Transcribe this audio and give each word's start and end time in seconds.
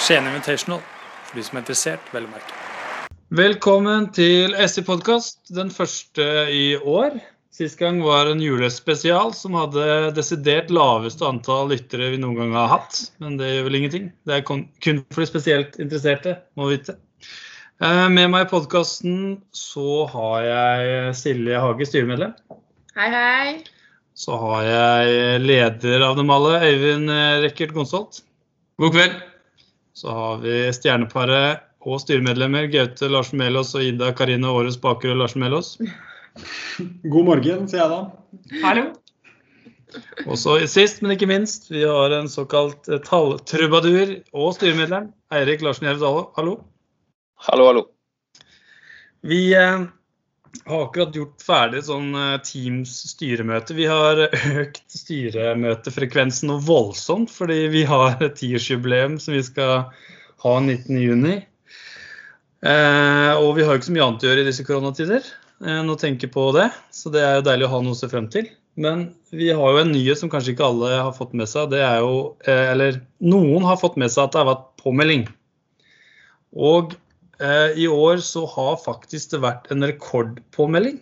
Skien 0.00 0.24
Invitational, 0.26 0.80
for 1.28 1.36
de 1.36 1.42
som 1.44 1.58
er 1.58 1.60
interessert, 1.60 2.06
vel 2.14 2.24
å 2.24 2.30
merke. 2.32 2.54
Velkommen 3.36 4.06
til 4.16 4.54
SI 4.56 4.82
Podkast, 4.86 5.42
den 5.52 5.68
første 5.70 6.24
i 6.48 6.72
år. 6.78 7.18
Sist 7.52 7.76
gang 7.76 7.98
var 8.00 8.30
en 8.30 8.40
julespesial 8.40 9.34
som 9.36 9.58
hadde 9.58 10.08
desidert 10.16 10.72
laveste 10.72 11.26
antall 11.28 11.68
lyttere 11.74 12.08
vi 12.14 12.22
noen 12.22 12.40
gang 12.40 12.56
har 12.56 12.72
hatt. 12.72 13.02
Men 13.20 13.36
det 13.36 13.52
gjør 13.52 13.68
vel 13.68 13.78
ingenting. 13.82 14.08
Det 14.24 14.38
er 14.38 14.46
kun 14.48 14.64
for 15.12 15.20
de 15.20 15.28
spesielt 15.28 15.76
interesserte, 15.76 16.38
må 16.56 16.70
vite. 16.72 16.96
Eh, 17.84 18.06
med 18.08 18.32
meg 18.32 18.46
i 18.46 18.50
podkasten 18.54 19.18
så 19.52 20.06
har 20.14 20.46
jeg 20.48 21.16
Silje 21.20 21.60
Hage, 21.60 21.90
styremedlem. 21.92 22.32
Hei, 22.96 23.10
hei. 23.12 23.58
Så 24.16 24.40
har 24.40 24.64
jeg 24.64 25.44
leder 25.44 26.08
av 26.08 26.16
dem 26.16 26.32
alle, 26.32 26.56
Øyvind 26.72 27.12
Rekkert 27.44 27.76
Gonsolt. 27.76 28.24
God 28.80 28.96
kveld. 28.96 29.20
Så 30.00 30.08
har 30.16 30.38
vi 30.40 30.52
stjerneparet 30.72 31.66
og 31.84 31.98
styremedlemmer 32.00 32.70
Gaute 32.72 33.08
Larsen 33.12 33.36
Melås 33.40 33.74
og 33.76 33.84
Ida 33.84 34.14
Karine 34.16 34.48
Aarhus 34.48 34.78
Bakerud 34.80 35.18
Larsen 35.20 35.42
Melås. 35.44 35.74
God 37.12 37.26
morgen, 37.26 37.66
sier 37.68 37.82
jeg 37.82 37.90
da. 37.92 37.98
Hallo. 38.62 38.86
Og 40.24 40.38
så 40.40 40.54
sist, 40.70 41.02
men 41.02 41.12
ikke 41.12 41.28
minst, 41.28 41.68
vi 41.68 41.82
har 41.84 42.14
en 42.16 42.30
såkalt 42.32 42.88
eh, 42.88 43.02
talltrubadur 43.04 44.14
og 44.32 44.54
styremedlem. 44.56 45.10
Eirik 45.36 45.60
Larsen 45.66 45.90
Gjerdet 45.90 46.06
Dale, 46.06 46.24
hallo. 46.38 46.56
Hallo, 47.50 47.68
hallo. 47.68 47.84
Vi 49.26 49.42
eh, 49.52 49.84
har 50.66 50.84
akkurat 50.84 51.16
gjort 51.16 51.42
ferdig 51.44 51.82
sånn 51.86 52.14
eh, 52.18 52.38
Teams 52.46 52.92
styremøte. 53.12 53.76
Vi 53.78 53.86
har 53.90 54.24
økt 54.62 54.84
styremøtefrekvensen 54.94 56.50
noe 56.50 56.64
voldsomt, 56.64 57.32
fordi 57.32 57.62
vi 57.72 57.84
har 57.88 58.18
et 58.18 58.38
tiårsjubileum 58.40 59.18
som 59.22 59.36
vi 59.36 59.44
skal 59.46 59.90
ha 60.44 60.54
19.6. 60.58 61.46
Eh, 62.60 63.32
og 63.40 63.54
vi 63.56 63.64
har 63.64 63.72
jo 63.72 63.80
ikke 63.80 63.88
så 63.88 63.96
mye 63.96 64.06
annet 64.06 64.24
å 64.24 64.28
gjøre 64.30 64.42
i 64.44 64.48
disse 64.50 64.66
koronatider 64.68 65.28
enn 65.60 65.92
å 65.92 65.98
tenke 66.00 66.28
på 66.32 66.46
det, 66.56 66.70
så 66.92 67.12
det 67.12 67.20
er 67.24 67.34
jo 67.38 67.44
deilig 67.44 67.66
å 67.66 67.72
ha 67.74 67.80
noe 67.84 67.96
å 67.96 67.98
se 67.98 68.08
frem 68.08 68.28
til. 68.32 68.48
Men 68.80 69.10
vi 69.34 69.50
har 69.52 69.74
jo 69.74 69.82
en 69.82 69.92
nyhet 69.92 70.20
som 70.20 70.30
kanskje 70.32 70.54
ikke 70.54 70.68
alle 70.68 70.92
har 70.94 71.12
fått 71.16 71.34
med 71.36 71.50
seg. 71.50 71.72
Det 71.72 71.82
er 71.84 72.00
jo, 72.00 72.36
eh, 72.46 72.70
eller 72.72 73.00
noen 73.20 73.66
har 73.68 73.80
fått 73.80 73.98
med 74.00 74.12
seg 74.12 74.24
at 74.24 74.34
det 74.34 74.40
har 74.40 74.50
vært 74.52 74.66
påmelding. 74.80 75.26
Og 76.56 76.94
eh, 76.94 77.09
i 77.40 77.86
år 77.88 78.20
så 78.24 78.42
har 78.52 78.80
faktisk 78.82 79.32
det 79.32 79.40
vært 79.44 79.70
en 79.72 79.86
rekordpåmelding. 79.88 80.98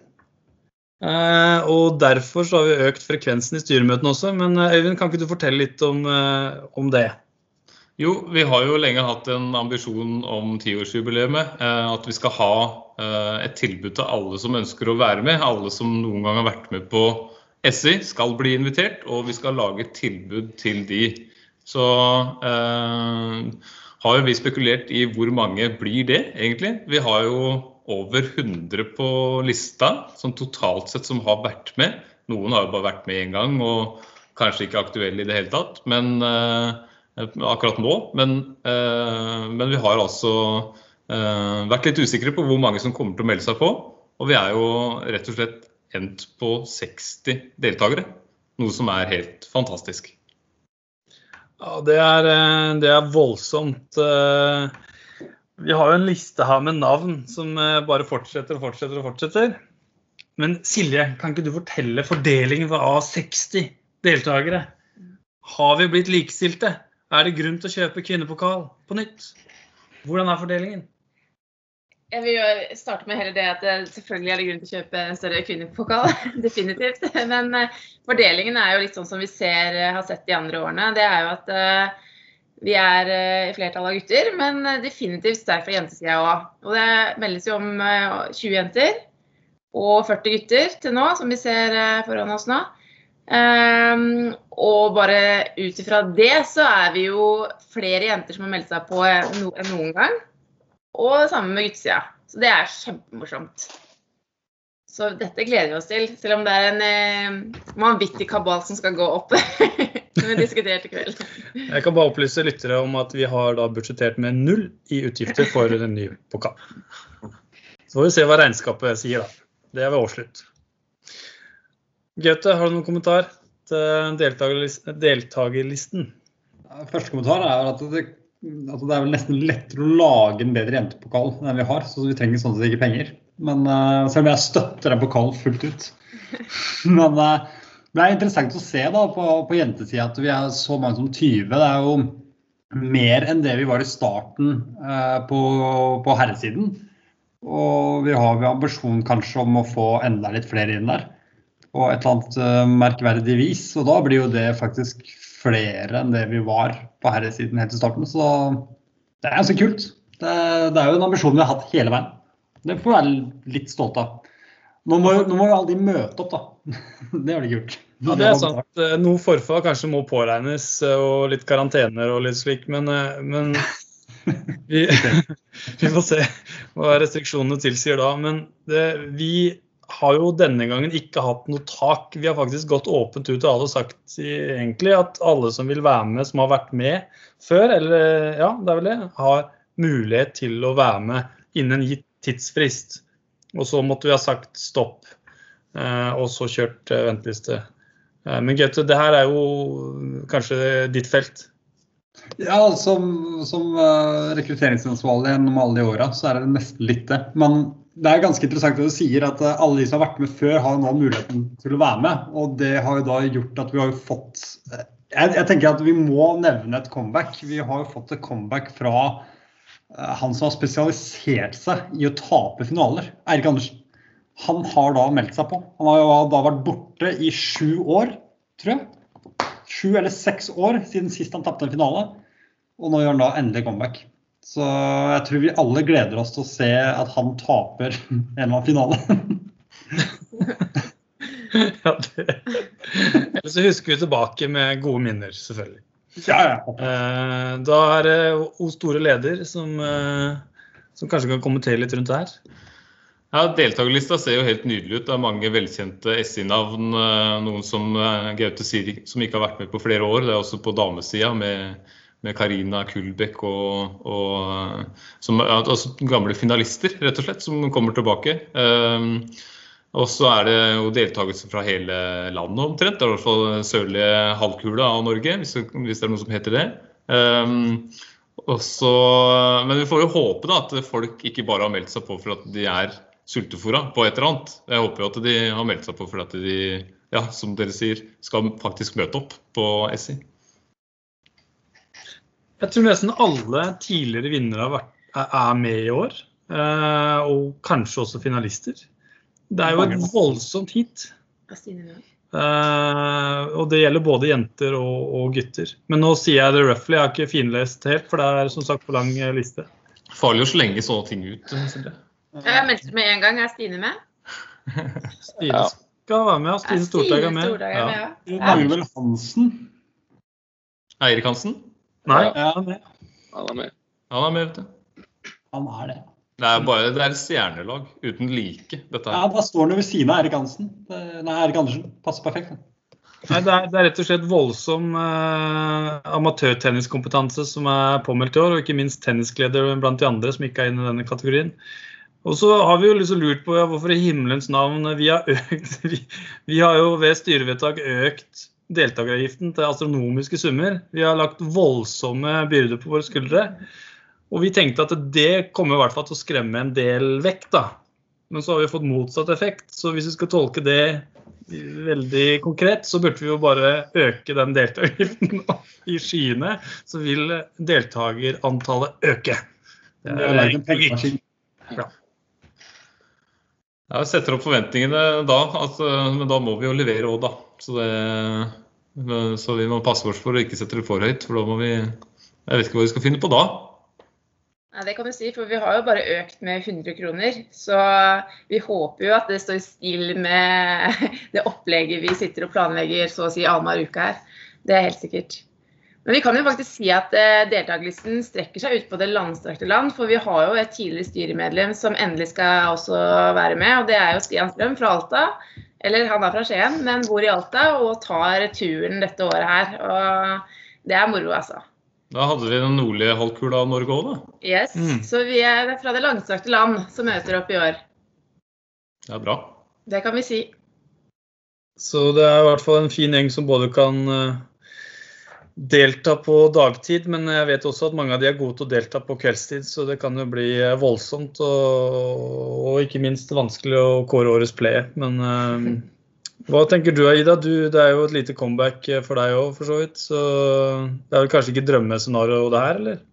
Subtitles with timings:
[0.98, 4.32] Eh, og derfor så har vi økt frekvensen i styremøtene også.
[4.34, 7.12] Men eh, Øyvind, kan ikke du fortelle litt om, eh, om det?
[7.98, 11.58] Jo, vi har jo lenge hatt en ambisjon om tiårsjubileet.
[11.62, 12.52] Eh, at vi skal ha
[12.98, 15.42] eh, et tilbud til alle som ønsker å være med.
[15.44, 17.04] Alle som noen gang har vært med på
[17.66, 21.12] SI skal bli invitert, og vi skal lage et tilbud til de.
[21.68, 21.84] Så
[22.48, 23.38] eh,
[24.04, 26.76] har jo vi spekulert i hvor mange blir det, egentlig.
[26.90, 27.40] Vi har jo
[27.88, 29.08] over 100 på
[29.46, 31.96] lista, som totalt sett som har vært med.
[32.28, 34.02] Noen har jo bare vært med én gang og
[34.38, 35.80] kanskje ikke aktuelle i det hele tatt.
[35.88, 36.68] Men eh,
[37.48, 37.94] akkurat nå.
[38.18, 38.36] Men,
[38.68, 40.34] eh, men, vi har altså
[41.08, 43.72] eh, vært litt usikre på hvor mange som kommer til å melde seg på.
[44.18, 44.68] Og vi er jo
[45.06, 48.04] rett og slett endt på 60 deltakere.
[48.60, 50.12] Noe som er helt fantastisk.
[51.58, 53.98] Ja, det er, eh, det er voldsomt.
[55.58, 59.56] Vi har jo en liste her med navn som bare fortsetter og fortsetter og fortsetter.
[60.38, 63.72] Men Silje, kan ikke du fortelle fordelingen av 60
[64.06, 64.68] deltakere?
[65.58, 66.76] Har vi blitt likestilte?
[67.10, 69.32] Er det grunn til å kjøpe kvinnepokal på nytt?
[70.06, 70.86] Hvordan er fordelingen?
[72.08, 75.00] Jeg vil jo starte med hele det at selvfølgelig er det grunn til å kjøpe
[75.02, 76.12] en større kvinnepokal.
[76.46, 77.02] Definitivt.
[77.28, 77.74] Men uh,
[78.08, 80.86] fordelingen er jo litt sånn som vi ser, uh, har sett de andre årene.
[80.96, 81.52] Det er jo at
[82.64, 86.48] vi er i flertall av gutter, men definitivt sterkt fra jentesida òg.
[86.66, 86.88] Og det
[87.22, 88.96] meldes jo om 20 jenter
[89.78, 91.76] og 40 gutter til nå, som vi ser
[92.08, 92.58] foran oss nå.
[93.28, 97.44] Um, og bare ut ifra det så er vi jo
[97.74, 100.16] flere jenter som har meldt seg på enn noen gang.
[100.98, 102.02] Og det samme med guttesida.
[102.28, 103.68] Så det er kjempemorsomt.
[104.88, 108.78] Så dette gleder vi oss til, selv om det er en eh, vanvittig kabal som
[108.78, 109.34] skal gå opp.
[110.18, 111.20] som vi diskuterte i kveld.
[111.54, 115.46] Jeg kan bare opplyse lyttere om at vi har da budsjettert med null i utgifter
[115.52, 116.56] for den nye pokal.
[117.86, 119.44] Så får vi se hva regnskapet sier, da.
[119.76, 120.42] Det er ved årsslutt.
[122.18, 123.28] Gaute, har du noen kommentar
[123.68, 126.08] til deltakerlisten?
[126.90, 128.04] Første kommentar er at det,
[128.38, 131.86] at det, er vel nesten lettere å lage en bedre jentepokal enn vi har.
[131.90, 133.10] Så vi trenger sånn sett ikke penger.
[133.42, 135.88] Men uh, Selv om jeg støtter den pokalen fullt ut.
[136.98, 137.48] Men uh,
[137.96, 141.10] det er interessant å se da på, på jentesida at vi er så mange som
[141.10, 141.50] 20.
[141.50, 141.96] Det er jo
[142.78, 145.42] mer enn det vi var i starten uh, på,
[146.06, 146.76] på herresiden.
[147.42, 151.08] Og vi har jo ambisjon kanskje om å få enda litt flere inn der
[151.74, 153.62] på et eller annet merkverdig vis.
[153.78, 155.02] Og da blir jo det faktisk
[155.38, 158.06] flere enn det vi var på herresiden helt til starten.
[158.08, 158.22] Så
[159.22, 159.90] det er ganske kult.
[160.18, 160.30] Det,
[160.74, 162.08] det, er jo en ambisjon vi har hatt hele veien.
[162.66, 164.32] Det får vi være litt stolte av.
[164.88, 166.78] Nå må, nå må jo alle de møte opp, da.
[167.26, 167.76] Det har de kult.
[167.98, 168.66] Ja, det er sant.
[168.78, 172.86] Eh, noe forfall kanskje må påregnes, eh, og litt karantener og litt slik, men,
[173.26, 173.56] men
[174.70, 174.86] vi,
[175.80, 176.20] vi, får se
[176.78, 178.12] hva restriksjonene tilsier da.
[178.20, 178.86] Men det,
[179.18, 179.32] vi
[179.88, 182.16] har jo denne gangen ikke hatt noe tak.
[182.16, 186.10] Vi har faktisk gått åpent ut og alle sagt egentlig at alle som vil være
[186.10, 189.48] med, som har vært med før, eller ja, det er vel det, har
[189.80, 193.00] mulighet til å være med innen en gitt tidsfrist.
[193.56, 195.06] Og så måtte vi ha sagt stopp,
[195.78, 197.62] eh, og så kjørt eh, venteliste.
[198.26, 201.46] Eh, men Gaute, det her er jo kanskje ditt felt?
[202.42, 203.06] Ja, som,
[203.48, 203.76] som
[204.36, 207.22] rekrutteringsansvarlig gjennom alle de åra, så er det nesten litt det.
[207.98, 210.36] Det er ganske interessant at du sier at eh, alle de som har vært med
[210.38, 212.28] før, har nå muligheten til å være med.
[212.38, 215.82] Og det har jo da gjort at vi har fått eh, jeg, jeg tenker at
[215.84, 217.38] vi må nevne et comeback.
[217.48, 222.14] Vi har jo fått et comeback fra eh, han som har spesialisert seg i å
[222.18, 223.82] tape finaler, Eirik Andersen.
[224.46, 225.58] Han har da meldt seg på.
[225.80, 228.12] Han har jo da vært borte i sju år,
[228.60, 229.48] tror jeg.
[229.68, 232.04] Sju eller seks år siden sist han tapte en finale.
[232.78, 233.98] Og nå gjør han da endelig comeback.
[234.48, 238.48] Så jeg tror vi alle gleder oss til å se at han taper en eller
[238.48, 238.96] annen finale.
[241.82, 242.24] Ja, det.
[243.40, 245.80] Eller så husker vi tilbake med gode minner, selvfølgelig.
[246.26, 246.74] Ja, ja.
[246.74, 248.16] Eh, Da er det
[248.60, 250.36] O store leder som, eh,
[250.98, 252.34] som kanskje kan kommentere litt rundt det her.
[253.32, 255.06] Ja, Deltakerlista ser jo helt nydelig ut.
[255.08, 256.92] Det er mange velkjente SI-navn.
[257.00, 257.96] eh, Noen som
[258.38, 260.28] Gaute sier som ikke har vært med på flere år.
[260.28, 261.80] Det er også på damesida med,
[262.26, 268.34] med Karina Kulbekk og, og som, altså gamle finalister, rett og slett, som kommer tilbake.
[268.58, 269.22] Um,
[269.98, 271.96] og så er det jo deltakelse fra hele
[272.34, 272.98] landet omtrent.
[272.98, 276.22] Det er i hvert fall sørlige halvkule av Norge, hvis det, hvis det er noe
[276.24, 276.66] som heter det.
[277.08, 277.88] Um,
[278.62, 278.92] så,
[279.68, 282.36] men vi får jo håpe da at folk ikke bare har meldt seg på for
[282.36, 282.92] at de er
[283.28, 284.54] sultefòra på et eller annet.
[284.70, 286.58] Jeg håper jo at de har meldt seg på for at de,
[287.14, 289.66] ja, som dere sier, skal faktisk møte opp på
[290.00, 290.18] SI.
[292.60, 294.80] Jeg tror nesten alle tidligere vinnere
[295.14, 296.12] er- er med i år.
[296.50, 298.74] eh, Og kanskje også finalister.
[299.50, 301.12] Det er jo et voldsomt hit.
[301.50, 302.02] Ja, Stine med.
[302.34, 305.74] eh, Og det gjelder både jenter og, og gutter.
[305.88, 308.62] Men nå sier jeg det roughly, jeg har ikke finlest helt, for det er som
[308.62, 309.64] sagt for lang eh, liste.
[310.14, 311.44] Farlig å slenge sånne ting ut.
[311.68, 311.92] Silje.
[312.44, 313.38] Jeg meldte med en gang.
[313.38, 313.92] Er Stine med?
[315.20, 315.68] Stine Ja.
[316.04, 317.60] skal være med, Stine Stortag er med.
[317.60, 318.56] Ja.
[318.56, 319.68] vel Hansen.
[321.00, 321.54] Eirik Hansen,
[322.06, 322.52] Nei, Ja.
[322.54, 322.80] han er med.
[323.34, 323.70] Han er med.
[324.10, 325.02] han er med, vet du.
[325.52, 325.98] Han er det.
[326.38, 329.26] Det er bare det er et stjernelag uten like, dette Ja.
[329.26, 330.70] Da står han ved siden av Erik Hansen.
[330.88, 331.88] Nei, Erik Andersen.
[332.04, 332.52] Passer perfekt.
[333.28, 338.42] Nei, det, er, det er rett og slett voldsom eh, amatørtenniskompetanse som er påmeldt i
[338.44, 341.50] år, og ikke minst tennisgleder blant de andre som ikke er inne i denne kategorien.
[342.28, 345.26] Og så har vi jo liksom lurt på ja, hvorfor i himmelens navn vi har
[345.26, 345.98] økt Vi,
[346.50, 350.80] vi har jo ved styrevedtak økt deltakeravgiften til astronomiske summer.
[350.94, 353.44] Vi har lagt voldsomme byrder på våre skuldre.
[354.28, 357.48] Og vi tenkte at det kommer i hvert fall til å skremme en del vekk,
[357.54, 357.64] da.
[358.28, 359.70] Men så har vi fått motsatt effekt.
[359.72, 360.82] Så hvis vi skal tolke det
[361.48, 365.46] veldig konkret, så burde vi jo bare øke den deltakeravgiften
[365.94, 366.58] i skyene.
[366.84, 369.38] Så vil deltakerantallet øke.
[370.04, 371.24] Det er logikk.
[373.88, 377.30] Ja, vi setter opp forventningene da, eh, men da må vi jo levere òg, da.
[377.58, 381.40] Så, det, så vi må passe oss for å ikke sette det for høyt, for
[381.40, 383.42] da må vi Jeg vet ikke hva vi skal finne på da.
[384.78, 387.40] Nei, det kan du si, for vi har jo bare økt med 100 kroner.
[387.50, 387.76] Så
[388.52, 391.02] vi håper jo at det står i stil med
[391.34, 394.20] det opplegget vi sitter og planlegger så å si annenhver uke her.
[394.68, 395.40] Det er helt sikkert.
[396.06, 399.66] Men vi kan jo faktisk si at eh, deltakerlisten strekker seg ut på det landstrakte
[399.68, 399.90] land.
[399.96, 403.00] For vi har jo et tidligere styremedlem som endelig skal også
[403.36, 403.74] være med.
[403.80, 405.24] Og det er jo Stian Strøm fra Alta.
[405.84, 409.74] Eller han er fra Skien, men bor i Alta og tar turen dette året her.
[409.78, 411.62] Og det er moro, altså.
[412.14, 414.16] Da hadde vi den nordlige halvkula av Norge òg, da.
[414.40, 415.02] Yes, Mm.
[415.04, 417.76] Så vi er fra det langstrakte land som møter opp i år.
[419.06, 419.36] Det er bra.
[419.88, 420.40] Det kan vi si.
[421.78, 424.38] Så det er i hvert fall en fin gjeng som både kan eh,
[425.58, 428.70] delta på dagtid, men jeg vet også at mange av de er gode til å
[428.70, 432.26] delta på kveldstid, så det kan jo bli eh, voldsomt og,
[432.70, 434.86] og ikke minst vanskelig å kåre årets player.
[435.00, 435.66] Men eh,
[436.52, 437.34] hva tenker du Ida?
[437.42, 439.98] Du, det er jo et lite comeback eh, for deg òg, for så vidt.
[439.98, 440.16] Så
[441.10, 443.04] det er vel kanskje ikke drømmescenario det her, eller?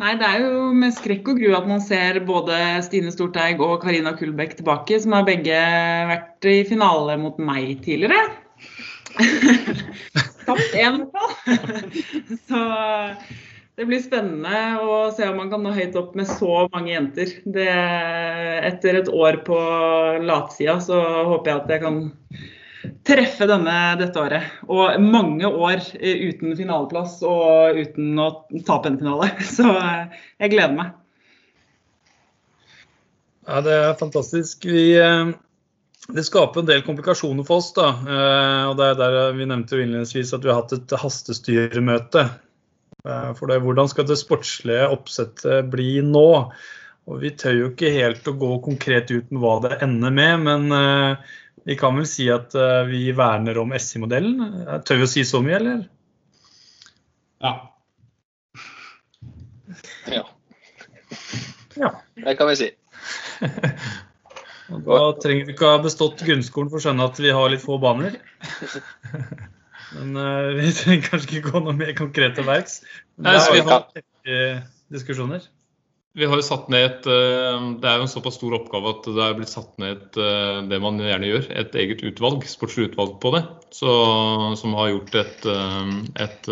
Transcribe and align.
Nei, 0.00 0.16
det 0.18 0.26
er 0.26 0.40
jo 0.42 0.70
med 0.74 0.94
skrekk 0.96 1.28
og 1.30 1.38
gru 1.38 1.52
at 1.54 1.68
man 1.70 1.84
ser 1.84 2.16
både 2.26 2.56
Stine 2.82 3.12
Storteig 3.14 3.60
og 3.62 3.76
Karina 3.84 4.16
Kulbekk 4.16 4.56
tilbake, 4.58 4.96
som 5.04 5.14
har 5.14 5.28
begge 5.28 5.60
vært 6.08 6.48
i 6.50 6.62
finale 6.66 7.14
mot 7.20 7.36
meg 7.38 7.76
tidligere. 7.84 8.24
Tapt 10.44 10.76
én, 10.76 11.00
i 11.00 11.02
hvert 11.02 11.14
fall. 11.14 12.36
Så 12.48 12.62
det 13.74 13.88
blir 13.88 14.02
spennende 14.02 14.58
å 14.86 14.98
se 15.14 15.26
om 15.26 15.38
man 15.40 15.48
kan 15.50 15.64
nå 15.64 15.72
høyt 15.74 15.96
opp 15.98 16.12
med 16.18 16.28
så 16.30 16.66
mange 16.70 16.92
jenter. 16.92 17.32
Det, 17.42 17.70
etter 18.68 19.00
et 19.00 19.10
år 19.10 19.40
på 19.46 19.56
latsida 20.22 20.76
så 20.84 21.00
håper 21.30 21.50
jeg 21.50 21.62
at 21.62 21.72
jeg 21.74 21.82
kan 21.82 22.04
treffe 23.08 23.48
denne 23.50 23.76
dette 24.00 24.20
året. 24.20 24.52
Og 24.70 25.00
mange 25.02 25.48
år 25.48 25.82
uten 25.98 26.54
finaleplass 26.58 27.18
og 27.26 27.80
uten 27.80 28.20
å 28.20 28.28
tape 28.66 28.92
en 28.92 29.00
finale. 29.00 29.32
Så 29.56 29.66
jeg 29.66 30.52
gleder 30.54 30.76
meg. 30.78 30.92
Ja, 33.44 33.60
det 33.60 33.74
er 33.76 33.98
fantastisk. 34.00 34.64
Vi, 34.64 34.94
eh, 34.96 35.34
det 36.12 36.24
skaper 36.26 36.60
en 36.60 36.68
del 36.68 36.82
komplikasjoner 36.84 37.46
for 37.48 37.62
oss. 37.62 37.72
da, 37.72 37.88
eh, 37.88 38.64
og 38.68 38.76
det 38.76 38.88
er 38.90 38.98
der 39.00 39.32
Vi 39.38 39.46
nevnte 39.48 39.76
jo 39.78 39.84
innledningsvis 39.84 40.34
at 40.36 40.42
vi 40.44 40.50
har 40.52 40.60
hatt 40.62 40.72
et 40.76 40.96
hastestyremøte. 41.00 42.24
Eh, 43.04 43.30
For 43.34 43.46
det, 43.48 43.60
hvordan 43.64 43.88
skal 43.88 44.04
det 44.08 44.18
sportslige 44.20 44.90
oppsettet 44.92 45.70
bli 45.72 46.00
nå? 46.04 46.52
Og 47.06 47.20
Vi 47.20 47.30
tør 47.36 47.56
jo 47.58 47.70
ikke 47.72 47.92
helt 47.92 48.28
å 48.28 48.36
gå 48.40 48.50
konkret 48.64 49.10
ut 49.12 49.30
med 49.32 49.40
hva 49.42 49.56
det 49.64 49.78
ender 49.84 50.10
med, 50.10 50.40
men 50.44 50.72
eh, 50.72 51.16
vi 51.64 51.76
kan 51.80 51.96
vel 51.96 52.06
si 52.08 52.28
at 52.32 52.54
eh, 52.54 52.84
vi 52.88 53.10
verner 53.16 53.58
om 53.60 53.72
SI-modellen. 53.72 54.64
Eh, 54.68 54.78
Tør 54.84 55.00
vi 55.02 55.08
å 55.08 55.12
si 55.12 55.24
så 55.24 55.40
mye, 55.44 55.56
eller? 55.56 55.84
Ja. 57.40 57.54
Ja, 60.08 60.24
Ja. 61.76 61.90
det 62.14 62.36
kan 62.38 62.48
vi 62.48 62.56
si. 62.60 62.70
Da 64.82 65.00
trenger 65.22 65.48
vi 65.48 65.54
ikke 65.54 65.70
ha 65.70 65.80
bestått 65.84 66.22
grunnskolen 66.26 66.70
for 66.72 66.80
å 66.80 66.84
skjønne 66.84 67.06
at 67.06 67.20
vi 67.22 67.32
har 67.34 67.52
litt 67.52 67.62
få 67.64 67.78
baner. 67.82 68.16
Men 69.94 70.14
uh, 70.18 70.54
vi 70.58 70.70
trenger 70.74 71.10
kanskje 71.10 71.38
ikke 71.38 71.52
gå 71.52 71.64
noe 71.66 71.76
mer 71.78 71.92
konkret 71.98 72.34
til 72.38 72.48
verks. 72.48 72.80
Nei, 73.22 73.36
så 73.38 73.54
vi 73.54 73.62
har- 73.68 74.64
diskusjoner. 74.94 75.44
Vi 76.14 76.26
har 76.30 76.38
jo 76.38 76.46
satt 76.46 76.68
ned 76.70 76.84
et 76.86 77.06
eh, 77.10 77.64
Det 77.82 77.88
er 77.90 77.98
jo 77.98 78.04
en 78.04 78.10
såpass 78.12 78.36
stor 78.38 78.54
oppgave 78.54 78.92
at 78.92 79.06
det 79.16 79.22
er 79.24 79.34
blitt 79.34 79.50
satt 79.50 79.72
ned 79.82 79.96
et, 79.96 80.18
eh, 80.22 80.60
det 80.70 80.78
man 80.82 81.00
gjerne 81.02 81.30
gjør, 81.30 81.48
et 81.58 81.74
eget 81.82 82.04
utvalg, 82.06 82.46
sportslig 82.46 82.92
utvalg 82.92 83.16
på 83.22 83.32
det. 83.34 83.42
Så, 83.74 83.90
som 84.60 84.76
har 84.78 84.92
gjort 84.92 85.16
et, 85.18 85.46
et 86.22 86.50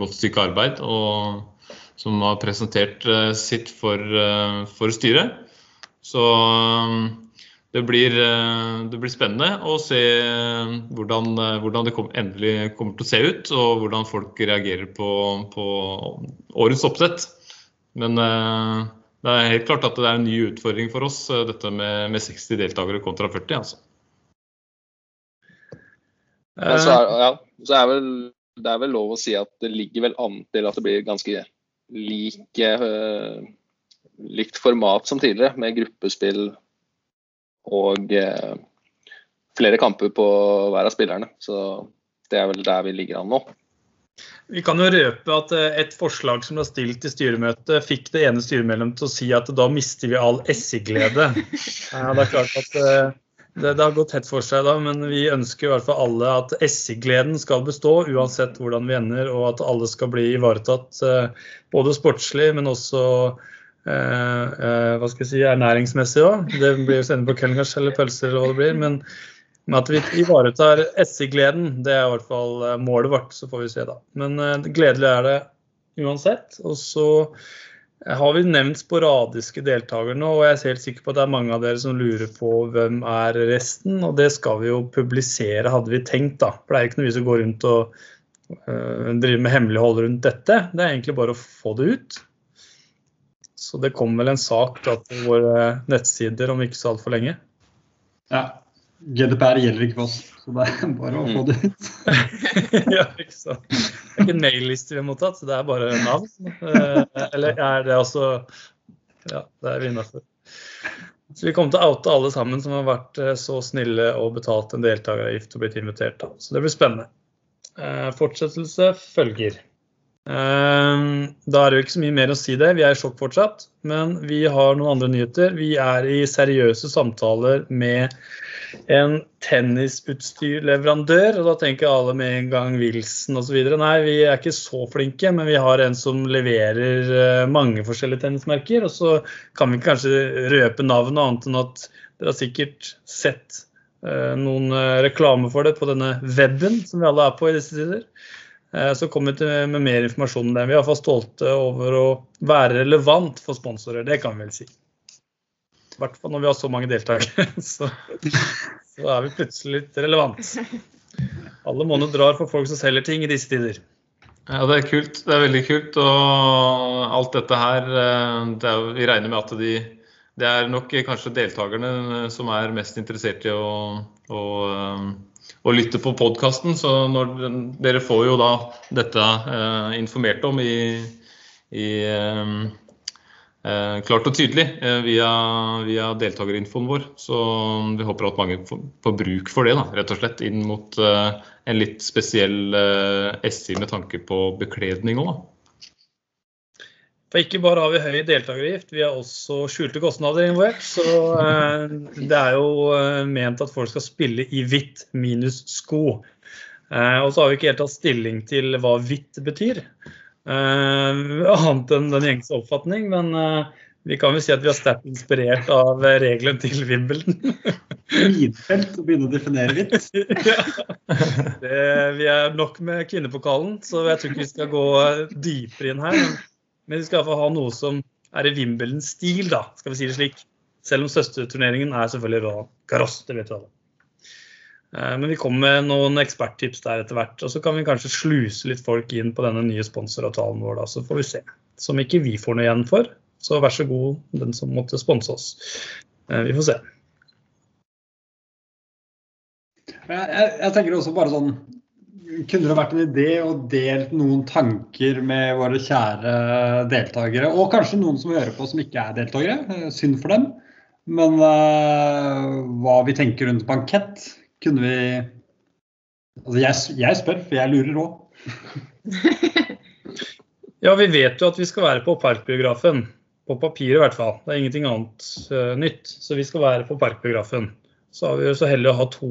godt 0.00 0.16
stykke 0.16 0.48
arbeid, 0.48 0.82
og 0.82 1.76
som 2.00 2.18
har 2.26 2.40
presentert 2.42 3.06
sitt 3.38 3.70
for, 3.70 4.02
for 4.74 4.90
styret. 4.90 5.36
Så 6.02 6.24
det 7.74 7.82
blir, 7.82 8.14
eh, 8.22 8.84
det 8.86 8.98
blir 9.02 9.10
spennende 9.10 9.56
å 9.66 9.74
se 9.82 9.98
eh, 9.98 10.74
hvordan, 10.94 11.32
eh, 11.42 11.56
hvordan 11.62 11.88
det 11.88 11.94
kom, 11.96 12.06
endelig 12.14 12.76
kommer 12.78 12.94
til 12.94 13.02
å 13.02 13.08
se 13.08 13.20
ut, 13.24 13.50
og 13.50 13.82
hvordan 13.82 14.06
folk 14.06 14.38
reagerer 14.38 14.92
på, 14.94 15.08
på 15.50 15.64
årets 16.54 16.86
oppsett. 16.86 17.26
Men 17.98 18.14
det 18.18 19.32
er 19.32 19.50
helt 19.52 19.66
klart 19.66 19.86
at 19.86 19.98
det 19.98 20.06
er 20.06 20.20
en 20.20 20.26
ny 20.26 20.38
utfordring 20.52 20.88
for 20.90 21.06
oss, 21.06 21.18
dette 21.50 21.70
med, 21.74 22.14
med 22.14 22.22
60 22.22 22.58
deltakere 22.62 23.02
kontra 23.02 23.30
40. 23.30 23.58
altså. 23.58 23.82
Men 26.62 26.82
så 26.82 26.94
er, 26.94 27.12
ja, 27.22 27.30
så 27.66 27.78
er 27.78 27.86
vel, 27.90 28.10
det 28.62 28.70
er 28.70 28.82
vel 28.82 28.94
lov 28.94 29.14
å 29.14 29.18
si 29.18 29.34
at 29.38 29.50
det 29.62 29.70
ligger 29.74 30.08
vel 30.08 30.18
an 30.22 30.42
til 30.54 30.66
at 30.70 30.78
det 30.78 30.86
blir 30.86 31.06
ganske 31.06 31.46
like, 31.94 32.74
likt 34.42 34.62
format 34.62 35.10
som 35.10 35.22
tidligere, 35.22 35.58
med 35.58 35.78
gruppespill 35.78 36.52
og 37.72 38.12
eh, 38.12 38.54
flere 39.58 39.80
kamper 39.80 40.12
på 40.14 40.26
hver 40.74 40.88
av 40.88 40.94
spillerne. 40.94 41.30
Så 41.42 41.56
det 42.30 42.40
er 42.40 42.50
vel 42.50 42.64
der 42.66 42.86
vi 42.86 42.96
ligger 42.96 43.22
an 43.22 43.32
nå. 43.32 43.44
Vi 44.52 44.60
kan 44.62 44.78
jo 44.78 44.90
røpe 44.92 45.34
at 45.34 45.52
eh, 45.56 45.80
et 45.82 45.96
forslag 45.96 46.44
som 46.44 46.60
ble 46.60 46.66
stilt 46.68 47.06
i 47.06 47.12
styremøtet, 47.12 47.86
fikk 47.86 48.10
det 48.14 48.26
ene 48.28 48.44
styremedlemmet 48.44 49.00
til 49.00 49.08
å 49.08 49.14
si 49.14 49.28
at 49.36 49.50
da 49.56 49.68
mister 49.72 50.12
vi 50.12 50.20
all 50.20 50.42
SI-glede. 50.52 51.32
Ja, 51.94 52.10
det 52.12 52.26
er 52.26 52.32
klart 52.32 52.56
at 52.60 52.76
eh, 52.78 53.14
det, 53.54 53.72
det 53.78 53.80
har 53.80 53.96
gått 53.96 54.12
hett 54.16 54.28
for 54.28 54.44
seg 54.44 54.66
da, 54.66 54.76
men 54.82 55.06
vi 55.08 55.24
ønsker 55.32 55.68
i 55.68 55.72
hvert 55.72 55.86
fall 55.86 56.02
alle 56.04 56.36
at 56.42 56.54
SI-gleden 56.58 57.38
skal 57.40 57.64
bestå, 57.66 58.02
uansett 58.10 58.58
hvordan 58.60 58.90
vi 58.90 58.98
ender, 58.98 59.30
og 59.32 59.54
at 59.54 59.64
alle 59.64 59.88
skal 59.88 60.10
bli 60.12 60.32
ivaretatt 60.34 60.98
både 61.72 61.94
sportslig, 61.94 62.50
men 62.58 62.68
også 62.70 63.04
hva 63.84 65.08
skal 65.10 65.24
jeg 65.26 65.28
si, 65.28 65.40
ernæringsmessig 65.44 66.22
òg. 66.24 66.52
Det 66.56 66.70
blir 66.86 67.02
jo 67.02 67.06
senere 67.06 67.28
på 67.28 67.38
kelners 67.42 67.74
eller 67.76 67.92
pølser 67.96 68.30
eller 68.30 68.40
hva 68.40 68.52
det 68.52 68.60
blir. 68.62 68.78
men 68.80 69.00
at 69.72 69.90
vi 69.90 70.00
ivaretar 70.20 70.82
SI-gleden, 71.04 71.82
det 71.84 71.92
er 71.94 72.06
i 72.06 72.14
hvert 72.14 72.26
fall 72.28 72.64
eh, 72.66 72.80
målet 72.80 73.12
vårt. 73.14 73.32
Så 73.32 73.48
får 73.48 73.64
vi 73.64 73.68
se, 73.72 73.84
da. 73.88 73.96
Men 74.20 74.36
eh, 74.38 74.66
gledelig 74.76 75.08
er 75.08 75.28
det 75.28 75.36
uansett. 76.04 76.58
Og 76.64 76.76
så 76.78 77.06
har 78.04 78.34
vi 78.36 78.42
nevnt 78.44 78.82
sporadiske 78.82 79.62
deltakere 79.64 80.16
nå, 80.18 80.34
og 80.34 80.44
jeg 80.44 80.58
er 80.58 80.74
helt 80.74 80.82
sikker 80.82 81.06
på 81.06 81.14
at 81.14 81.16
det 81.16 81.22
er 81.24 81.32
mange 81.32 81.54
av 81.56 81.62
dere 81.64 81.80
som 81.80 81.96
lurer 81.96 82.28
på 82.36 82.50
hvem 82.74 83.00
er 83.08 83.38
resten. 83.48 84.02
Og 84.04 84.18
det 84.20 84.28
skal 84.34 84.60
vi 84.60 84.68
jo 84.68 84.82
publisere, 84.92 85.72
hadde 85.72 85.94
vi 85.94 86.02
tenkt, 86.04 86.42
da. 86.44 86.52
For 86.60 86.74
det 86.76 86.82
er 86.82 86.90
ikke 86.90 87.00
noe 87.00 87.08
vi 87.08 87.16
som 87.16 87.28
går 87.30 87.42
rundt 87.46 87.68
og 87.70 87.96
øh, 88.68 89.10
driver 89.24 89.44
med 89.46 89.56
hemmelighold 89.56 90.04
rundt 90.04 90.28
dette. 90.28 90.60
Det 90.74 90.84
er 90.84 90.92
egentlig 90.92 91.16
bare 91.16 91.32
å 91.32 91.40
få 91.40 91.72
det 91.80 91.90
ut. 91.94 92.22
Så 93.64 93.80
det 93.80 93.94
kommer 93.96 94.24
vel 94.24 94.34
en 94.34 94.40
sak 94.40 94.82
da, 94.84 94.98
til 95.08 95.24
våre 95.28 95.64
nettsider 95.90 96.52
om 96.52 96.60
ikke 96.64 96.78
så 96.78 96.92
altfor 96.92 97.14
lenge. 97.16 97.36
Ja. 98.32 98.44
GDPR 99.04 99.58
gjelder 99.60 99.84
ikke 99.84 99.98
for 99.98 100.06
oss, 100.06 100.20
så 100.40 100.52
det 100.56 100.66
er 100.70 100.92
bare 100.96 101.20
å 101.20 101.24
få 101.28 101.42
det 101.48 101.56
ut. 101.60 101.88
ja, 102.96 103.02
ikke 103.20 103.34
sant. 103.36 103.66
Det 103.68 103.80
er 103.82 104.22
ikke 104.22 104.36
en 104.36 104.44
mailliste 104.44 104.94
vi 104.94 105.00
har 105.00 105.04
mottatt, 105.04 105.36
så 105.40 105.48
det 105.48 105.56
er 105.58 105.66
bare 105.68 105.90
navn. 106.04 106.30
Eh, 106.54 107.26
Eller 107.26 107.58
er 107.66 107.84
det 107.84 107.98
altså 107.98 108.28
Ja, 109.28 109.42
det 109.44 109.74
er 109.74 109.82
vi 109.82 109.90
innafor. 109.90 110.24
Så 111.34 111.48
vi 111.48 111.52
kommer 111.56 111.74
til 111.74 111.82
å 111.82 111.90
oute 111.92 112.14
alle 112.14 112.30
sammen 112.32 112.62
som 112.64 112.76
har 112.78 112.86
vært 112.86 113.20
eh, 113.20 113.34
så 113.40 113.58
snille 113.64 114.10
og 114.20 114.38
betalt 114.38 114.72
en 114.76 114.84
deltakeravgift 114.84 115.56
og 115.56 115.64
blitt 115.64 115.78
invitert. 115.80 116.18
Da. 116.22 116.30
Så 116.38 116.56
det 116.56 116.64
blir 116.64 116.72
spennende. 116.72 117.08
Eh, 117.76 118.08
Fortsettelse 118.16 118.92
følger. 119.00 119.58
Eh, 120.24 121.00
Da 121.44 121.60
er 121.60 121.70
det 121.70 121.76
jo 121.76 121.84
ikke 121.84 121.96
så 121.98 122.00
mye 122.04 122.16
mer 122.16 122.30
å 122.32 122.38
si 122.38 122.54
det. 122.60 122.70
Vi 122.78 122.84
er 122.86 122.92
i 122.94 122.98
sjokk 122.98 123.18
fortsatt. 123.20 123.66
Men 123.84 124.16
vi 124.24 124.44
har 124.48 124.74
noen 124.78 124.94
andre 124.96 125.08
nyheter. 125.12 125.52
Vi 125.58 125.76
er 125.80 126.06
i 126.08 126.22
seriøse 126.28 126.88
samtaler 126.92 127.66
med 127.68 128.14
en 128.90 129.18
tennisutstyrleverandør. 129.44 131.38
Og 131.40 131.44
da 131.50 131.54
tenker 131.60 131.88
alle 131.90 132.14
med 132.16 132.30
en 132.38 132.48
gang 132.54 132.78
Wilson 132.80 133.36
osv. 133.40 133.56
Nei, 133.80 133.96
vi 134.06 134.16
er 134.24 134.36
ikke 134.38 134.54
så 134.56 134.80
flinke, 134.92 135.28
men 135.36 135.46
vi 135.50 135.58
har 135.60 135.78
en 135.84 135.96
som 135.98 136.24
leverer 136.30 137.12
eh, 137.18 137.44
mange 137.50 137.84
forskjellige 137.86 138.24
tennismerker. 138.24 138.80
Og 138.88 138.92
så 138.94 139.10
kan 139.58 139.68
vi 139.74 139.82
kanskje 139.84 140.48
røpe 140.54 140.82
navnet 140.86 141.20
annet 141.20 141.46
enn 141.50 141.60
at 141.60 141.76
dere 142.18 142.30
har 142.30 142.38
sikkert 142.38 142.80
sett 143.10 143.48
eh, 144.06 144.34
noen 144.40 144.72
eh, 144.72 145.02
reklame 145.04 145.52
for 145.52 145.62
det 145.68 145.76
på 145.78 145.88
denne 145.90 146.10
weben 146.24 146.80
som 146.88 147.02
vi 147.02 147.10
alle 147.10 147.28
er 147.28 147.36
på 147.38 147.44
i 147.50 147.56
disse 147.58 147.76
tider. 147.76 148.02
Eh, 148.74 148.92
Så 148.94 149.08
kommer 149.08 149.32
vi 149.32 149.38
til 149.44 149.68
med 149.70 149.82
mer 149.82 150.06
informasjon 150.08 150.48
om 150.48 150.54
det. 150.56 150.66
Vi 150.66 150.74
er 150.74 150.80
iallfall 150.80 150.98
stolte 150.98 151.52
over 151.54 151.98
å 151.98 152.06
være 152.42 152.80
relevant 152.82 153.38
for 153.42 153.56
sponsorer. 153.58 154.06
Det 154.06 154.20
kan 154.22 154.34
vi 154.36 154.46
vel 154.46 154.54
si. 154.56 154.66
I 155.94 156.02
hvert 156.02 156.16
fall 156.18 156.34
når 156.34 156.42
vi 156.42 156.50
har 156.50 156.56
så 156.58 156.70
mange 156.72 156.90
deltakere. 156.90 157.46
Så, 157.74 157.88
så 158.94 159.10
er 159.10 159.26
vi 159.26 159.34
plutselig 159.36 159.76
litt 159.78 159.98
relevant. 160.02 160.54
Alle 161.64 161.86
måneder 161.86 162.18
drar 162.18 162.38
for 162.38 162.50
folk 162.50 162.66
som 162.70 162.78
selger 162.80 163.04
ting 163.06 163.22
i 163.22 163.30
disse 163.30 163.50
tider. 163.50 163.78
Ja, 164.50 164.64
det 164.68 164.76
er 164.76 164.88
kult. 164.88 165.20
Det 165.24 165.32
er 165.32 165.44
veldig 165.46 165.62
kult. 165.68 165.98
Og 166.02 167.04
alt 167.18 167.36
dette 167.38 167.60
her 167.60 167.86
eh, 167.88 168.40
det 168.58 168.72
er, 168.72 168.88
Vi 168.98 169.06
regner 169.08 169.30
med 169.30 169.38
at 169.38 169.54
de 169.60 169.76
Det 170.34 170.50
er 170.50 170.66
nok 170.68 170.90
kanskje 171.06 171.30
deltakerne 171.36 172.26
som 172.34 172.50
er 172.50 172.74
mest 172.74 172.98
interessert 172.98 173.46
i 173.46 173.54
å, 173.54 174.02
å, 174.34 174.42
eh, 175.44 175.72
lytter 175.72 175.76
lytte 175.78 176.02
på 176.04 176.14
podkasten. 176.18 176.76
Så 176.76 177.08
når, 177.08 177.34
dere 177.82 178.00
får 178.00 178.24
jo 178.26 178.38
da 178.40 178.52
dette 178.94 179.20
eh, 179.20 179.98
informert 180.00 180.44
om 180.44 180.60
i, 180.60 181.00
i 181.74 181.88
eh, 182.08 182.54
eh, 183.64 183.96
klart 184.06 184.28
og 184.28 184.36
tydelig 184.36 184.66
eh, 184.80 185.00
via, 185.06 185.30
via 185.86 186.12
deltakerinfoen 186.20 186.90
vår. 186.90 187.08
Så 187.16 187.40
vi 187.98 188.06
håper 188.06 188.30
at 188.30 188.40
mange 188.40 188.60
får, 188.68 188.84
får 189.04 189.18
bruk 189.24 189.52
for 189.52 189.68
det, 189.68 189.76
da, 189.80 189.88
rett 189.96 190.14
og 190.14 190.20
slett, 190.20 190.44
inn 190.44 190.62
mot 190.68 190.98
eh, 191.00 191.32
en 191.64 191.80
litt 191.80 192.04
spesiell 192.04 192.76
eh, 192.76 193.50
SI 193.50 193.78
med 193.80 193.92
tanke 193.92 194.20
på 194.28 194.46
bekledning 194.60 195.22
òg. 195.22 195.42
For 197.34 197.42
ikke 197.42 197.58
bare 197.64 197.82
har 197.82 197.90
vi 197.90 197.98
høy 197.98 198.20
deltakeravgift, 198.28 198.92
vi 198.94 199.00
har 199.02 199.16
også 199.18 199.64
skjulte 199.66 199.98
kostnader 199.98 200.44
involvert. 200.46 200.84
Så 200.86 201.02
eh, 201.42 201.94
det 202.14 202.36
er 202.38 202.54
jo 202.54 202.92
eh, 202.94 203.24
ment 203.26 203.58
at 203.64 203.72
folk 203.74 203.90
skal 203.90 204.04
spille 204.04 204.44
i 204.54 204.62
hvitt 204.70 205.02
minus 205.18 205.64
sko. 205.66 206.20
Eh, 206.94 207.18
og 207.24 207.32
så 207.34 207.42
har 207.42 207.50
vi 207.50 207.58
ikke 207.58 207.72
helt 207.72 207.82
tatt 207.82 207.94
stilling 207.96 208.38
til 208.46 208.78
hva 208.78 208.92
hvitt 209.02 209.42
betyr. 209.50 209.82
Eh, 210.46 211.24
annet 211.56 211.96
enn 211.98 212.08
den 212.14 212.28
gjengse 212.30 212.54
oppfatning. 212.54 213.10
Men 213.10 213.34
vi 214.06 214.22
kan 214.22 214.38
jo 214.38 214.46
si 214.46 214.54
at 214.54 214.62
vi 214.62 214.70
er 214.70 214.78
sterkt 214.78 215.10
inspirert 215.10 215.74
av 215.74 216.06
reglene 216.06 216.62
til 216.62 216.86
Wimbledon. 216.86 217.42
Minfelt 218.14 218.94
å 218.94 219.08
begynne 219.10 219.26
å 219.26 219.34
definere 219.34 219.74
hvitt. 219.74 219.98
ja. 220.52 220.62
det, 221.66 221.84
vi 222.22 222.30
er 222.30 222.54
nok 222.54 222.78
med 222.78 223.08
kvinnepokalen, 223.10 223.80
så 223.82 224.06
jeg 224.06 224.22
tror 224.22 224.36
ikke 224.36 224.44
vi 224.46 224.52
skal 224.54 224.74
gå 224.78 224.88
dypere 225.34 225.96
inn 225.96 226.10
her. 226.12 226.26
Men, 226.86 226.98
de 226.98 227.06
skal 227.06 227.20
iallfall 227.20 227.40
ha 227.40 227.52
noe 227.54 227.72
som 227.74 228.02
er 228.34 228.48
i 228.48 228.54
Wimbledon-stil, 228.56 229.48
da, 229.52 229.62
skal 229.78 229.94
vi 229.94 230.00
si 230.00 230.10
det 230.10 230.18
slik. 230.18 230.42
Selv 230.84 231.06
om 231.06 231.12
søsterturneringen 231.12 231.94
er 231.96 232.10
selvfølgelig 232.12 232.44
Roland 232.44 232.72
Garros, 232.92 233.22
det 233.28 233.38
vet 233.38 233.48
vi 233.48 233.56
alle. 233.56 233.70
Eh, 234.94 235.14
Men 235.18 235.28
vi 235.32 235.38
kommer 235.40 235.64
med 235.64 235.88
noen 235.88 236.20
eksperttips 236.20 236.84
der 236.84 237.04
etter 237.04 237.16
hvert. 237.18 237.40
Og 237.40 237.52
så 237.52 237.62
kan 237.64 237.78
vi 237.78 237.86
kanskje 237.86 238.12
sluse 238.12 238.68
litt 238.68 238.84
folk 238.84 239.12
inn 239.16 239.32
på 239.34 239.46
denne 239.46 239.64
nye 239.64 239.86
sponsoravtalen 239.86 240.60
vår, 240.64 240.82
da, 240.82 240.88
så 240.90 241.04
får 241.06 241.20
vi 241.22 241.28
se. 241.30 241.44
Som 241.80 242.02
ikke 242.02 242.20
vi 242.26 242.36
får 242.38 242.58
noe 242.58 242.66
igjen 242.66 242.84
for. 242.90 243.08
Så 243.44 243.60
vær 243.60 243.72
så 243.74 243.86
god, 243.88 244.20
den 244.36 244.52
som 244.56 244.72
måtte 244.76 245.00
sponse 245.00 245.32
oss. 245.32 245.48
Eh, 246.28 246.44
Vi 246.50 246.56
får 246.56 246.68
se. 246.68 246.76
Jeg, 250.04 250.52
jeg 250.60 250.72
tenker 250.72 250.96
også 250.96 251.12
bare 251.16 251.32
sånn 251.32 251.50
Kunne 252.50 252.68
det 252.68 252.76
vært 252.78 252.92
en 252.94 253.02
idé 253.04 253.28
å 253.44 253.52
delt 253.70 254.12
noen 254.16 254.42
tanker 254.48 255.20
med 255.24 255.54
våre 255.60 255.78
kjære 255.82 256.34
deltakere? 256.90 257.50
Og 257.52 257.70
kanskje 257.72 258.00
noen 258.00 258.18
som 258.20 258.32
hører 258.34 258.52
på 258.56 258.66
som 258.70 258.80
ikke 258.82 259.02
er 259.02 259.16
deltakere. 259.18 259.58
eh, 259.76 259.88
Synd 259.94 260.18
for 260.22 260.34
dem. 260.34 260.48
Men 261.04 261.36
uh, 261.36 262.64
hva 262.82 262.96
vi 263.04 263.14
tenker 263.16 263.50
rundt 263.50 263.66
bankett, 263.68 264.24
kunne 264.64 264.84
vi 264.84 264.98
Altså 266.44 266.58
jeg, 266.58 266.98
jeg 266.98 267.16
spør, 267.20 267.36
for 267.46 267.54
jeg 267.60 267.70
lurer 267.70 267.98
òg. 268.02 268.14
Ja, 270.84 270.92
vi 271.00 271.06
vet 271.08 271.40
jo 271.40 271.48
at 271.48 271.56
vi 271.56 271.64
skal 271.64 271.86
være 271.86 272.02
på 272.04 272.12
Parkbiografen. 272.20 273.06
På 273.48 273.54
papiret 273.60 273.96
i 273.96 274.02
hvert 274.02 274.16
fall. 274.16 274.34
Det 274.44 274.52
er 274.52 274.58
ingenting 274.60 274.84
annet 274.88 275.24
uh, 275.48 275.72
nytt. 275.80 276.04
Så 276.04 276.36
vi 276.36 276.44
skal 276.44 276.60
være 276.60 276.84
på 276.88 276.98
Parkbiografen. 277.00 277.70
Så 278.12 278.28
har 278.28 278.40
vi 278.40 278.50
jo 278.50 278.56
så 278.58 278.68
heldig 278.68 278.90
å 278.90 278.98
ha 278.98 279.06
to 279.14 279.30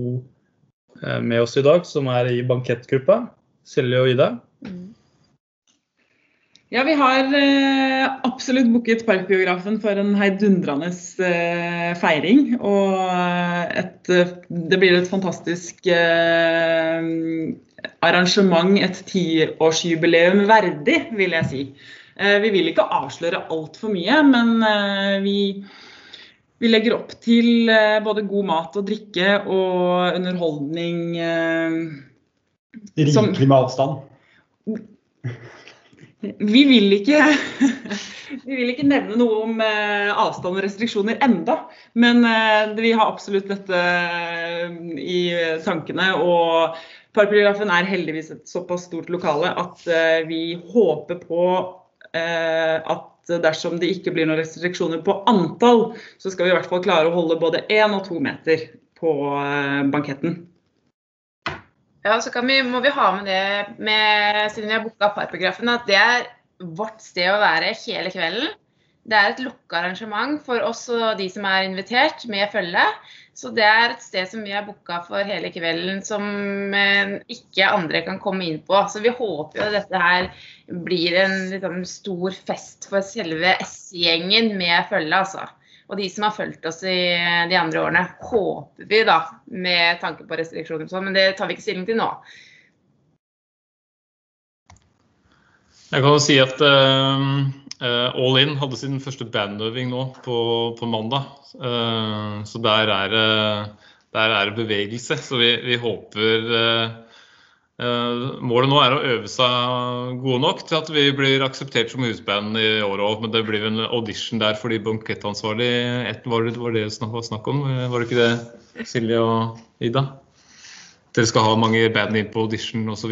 med 1.01 1.41
oss 1.41 1.57
i 1.57 1.63
dag 1.65 1.87
som 1.89 2.07
er 2.11 2.29
i 2.31 2.43
bankettgruppa. 2.47 3.23
Silje 3.67 4.01
og 4.03 4.11
Ida? 4.11 4.29
Ja, 6.73 6.81
vi 6.87 6.95
har 6.97 7.27
eh, 7.37 8.03
absolutt 8.25 8.71
booket 8.73 9.03
Parkbiografen 9.05 9.75
for 9.81 9.99
en 10.01 10.15
heidundrende 10.17 10.89
eh, 11.21 11.91
feiring. 12.01 12.55
Og 12.57 12.95
et, 13.77 14.09
eh, 14.09 14.31
det 14.49 14.79
blir 14.81 14.97
et 14.97 15.09
fantastisk 15.11 15.85
eh, 15.85 17.05
arrangement, 18.01 18.73
et 18.81 19.03
tiårsjubileum 19.11 20.47
verdig, 20.49 20.97
vil 21.13 21.37
jeg 21.37 21.49
si. 21.51 21.61
Eh, 22.17 22.39
vi 22.41 22.49
vil 22.57 22.71
ikke 22.71 22.89
avsløre 22.97 23.45
altfor 23.53 23.93
mye, 23.93 24.23
men 24.33 24.55
eh, 24.65 25.15
vi, 25.21 25.37
vi 26.63 26.69
legger 26.71 26.95
opp 26.95 27.11
til 27.23 27.67
eh, 27.71 27.97
både 28.05 28.23
god 28.29 28.45
mat 28.47 28.77
og 28.79 28.85
drikke 28.87 29.33
og 29.51 30.15
underholdning. 30.15 31.01
eh, 31.19 31.75
Som- 33.11 33.33
Rikelig 33.33 33.49
med 33.51 33.57
avstand. 33.57 33.99
Vi 36.39 36.61
vil 36.69 36.93
ikke 36.95 37.19
Vi 38.47 38.55
vil 38.55 38.71
ikke 38.71 38.87
nevne 38.87 39.17
noe 39.19 39.41
om 39.43 39.59
eh, 39.61 40.07
avstand 40.15 40.55
og 40.55 40.63
restriksjoner 40.63 41.19
enda, 41.21 41.57
men 41.99 42.23
vi 42.79 42.93
har 42.95 43.11
absolutt 43.11 43.51
dette 43.51 43.81
i 45.03 45.19
tankene. 45.67 46.07
Og 46.23 46.79
Parkbiografen 47.13 47.69
er 47.69 47.85
heldigvis 47.91 48.31
et 48.33 48.47
såpass 48.49 48.87
stort 48.87 49.11
lokale 49.13 49.51
at 49.51 49.83
vi 50.31 50.55
håper 50.71 51.19
på 51.27 51.43
eh, 52.15 52.79
at 53.29 53.43
dersom 53.43 53.77
det 53.79 53.91
ikke 53.93 54.13
blir 54.15 54.27
noen 54.27 54.41
restriksjoner 54.41 55.03
på 55.05 55.21
antall, 55.29 55.93
så 56.19 56.31
skal 56.31 56.47
vi 56.47 56.53
i 56.53 56.57
hvert 56.57 56.69
fall 56.69 56.83
klare 56.83 57.09
å 57.09 57.15
holde 57.15 57.39
både 57.39 57.63
én 57.71 57.95
og 57.95 58.03
to 58.07 58.19
meter 58.23 58.67
på 58.99 59.13
eh, 59.39 59.83
banketten. 59.93 60.41
Ja, 62.03 62.17
så 62.19 62.33
vi, 62.43 62.57
må 62.67 62.81
vi 62.83 62.91
ha 62.91 63.11
med 63.15 63.29
det, 63.31 63.43
med, 63.79 64.51
siden 64.51 64.67
vi 64.67 64.75
har 64.75 64.83
booka 64.83 65.13
Parkbiografen, 65.15 65.71
at 65.71 65.87
det 65.87 65.95
er 65.95 66.25
vårt 66.75 66.99
sted 67.03 67.31
å 67.31 67.39
være 67.39 67.71
hele 67.85 68.11
kvelden. 68.11 68.51
Det 69.03 69.19
er 69.19 69.33
et 69.33 69.41
lukka 69.43 69.81
arrangement 69.81 70.37
for 70.45 70.63
oss 70.63 70.85
og 70.91 71.17
de 71.19 71.27
som 71.31 71.47
er 71.47 71.67
invitert 71.67 72.23
med 72.31 72.51
følge. 72.51 72.83
Så 73.33 73.49
det 73.49 73.65
er 73.65 73.89
et 73.89 74.03
sted 74.03 74.29
som 74.29 74.43
vi 74.45 74.53
har 74.53 74.65
booka 74.67 74.99
for 75.07 75.25
hele 75.25 75.49
kvelden, 75.53 76.03
som 76.05 76.23
eh, 76.77 77.15
ikke 77.33 77.71
andre 77.73 78.03
kan 78.05 78.19
komme 78.21 78.45
inn 78.45 78.59
på. 78.65 78.77
Så 78.89 79.01
vi 79.01 79.09
håper 79.09 79.63
jo 79.63 79.71
dette 79.73 80.01
her 80.03 80.29
blir 80.85 81.17
en 81.23 81.35
liksom, 81.49 81.81
stor 81.89 82.37
fest 82.37 82.87
for 82.91 83.05
selve 83.05 83.55
S-gjengen 83.65 84.53
med 84.59 84.85
følge, 84.91 85.23
altså. 85.23 85.47
Og 85.89 85.97
de 85.99 86.07
som 86.09 86.27
har 86.27 86.37
fulgt 86.37 86.65
oss 86.69 86.79
i 86.87 86.95
de 87.49 87.57
andre 87.59 87.81
årene, 87.81 88.05
håper 88.21 88.87
vi 88.89 89.01
da, 89.09 89.19
med 89.51 89.99
tanke 90.01 90.29
på 90.29 90.37
restriksjoner 90.39 90.87
og 90.87 90.93
sånn, 90.93 91.09
men 91.09 91.17
det 91.17 91.33
tar 91.37 91.49
vi 91.49 91.57
ikke 91.57 91.65
stilling 91.65 91.89
til 91.89 91.99
nå. 91.99 92.09
Jeg 95.93 96.01
kan 96.01 96.09
jo 96.15 96.21
si 96.21 96.39
at 96.41 96.61
eh, 96.65 96.69
eh, 96.69 97.62
All 97.83 98.37
In 98.39 98.55
hadde 98.61 98.77
sin 98.79 98.99
første 99.03 99.25
bandøving 99.27 99.89
nå 99.91 100.03
på, 100.23 100.35
på 100.79 100.87
mandag. 100.87 101.25
Eh, 101.57 102.37
så 102.47 102.61
der 102.63 102.91
er, 102.93 103.09
det- 103.11 103.89
der 104.13 104.35
er 104.37 104.49
det 104.51 104.55
bevegelse. 104.61 105.17
Så 105.19 105.39
vi, 105.41 105.49
vi 105.65 105.75
håper 105.81 106.47
eh, 106.59 106.95
eh, 107.81 108.23
Målet 108.45 108.69
nå 108.71 108.79
er 108.83 108.95
å 108.95 109.01
øve 109.15 109.27
seg 109.31 110.17
gode 110.23 110.39
nok 110.45 110.63
til 110.69 110.77
at 110.79 110.91
vi 110.93 111.07
blir 111.17 111.43
akseptert 111.45 111.91
som 111.91 112.05
husband 112.07 112.57
i 112.61 112.67
år 112.85 113.03
òg. 113.03 113.21
Men 113.25 113.33
det 113.35 113.43
blir 113.49 113.65
en 113.67 113.83
audition 113.89 114.39
der 114.43 114.55
fordi 114.59 114.79
bankettansvarlig 114.85 115.71
et, 116.11 116.23
var, 116.29 116.45
det, 116.47 116.57
var 116.61 116.75
det 116.77 116.87
snakk, 116.93 117.11
var 117.17 117.25
snakk 117.27 117.49
om? 117.51 117.63
Var 117.91 117.97
det 117.99 118.09
ikke 118.11 118.21
det, 118.21 118.85
Silje 118.89 119.19
og 119.21 119.57
Ida? 119.83 120.07
Dere 121.13 121.29
skal 121.29 121.45
ha 121.45 121.57
mange 121.61 121.83
band 121.93 122.15
inn 122.17 122.31
på 122.33 122.45
audition 122.47 122.87
osv.? 122.89 123.11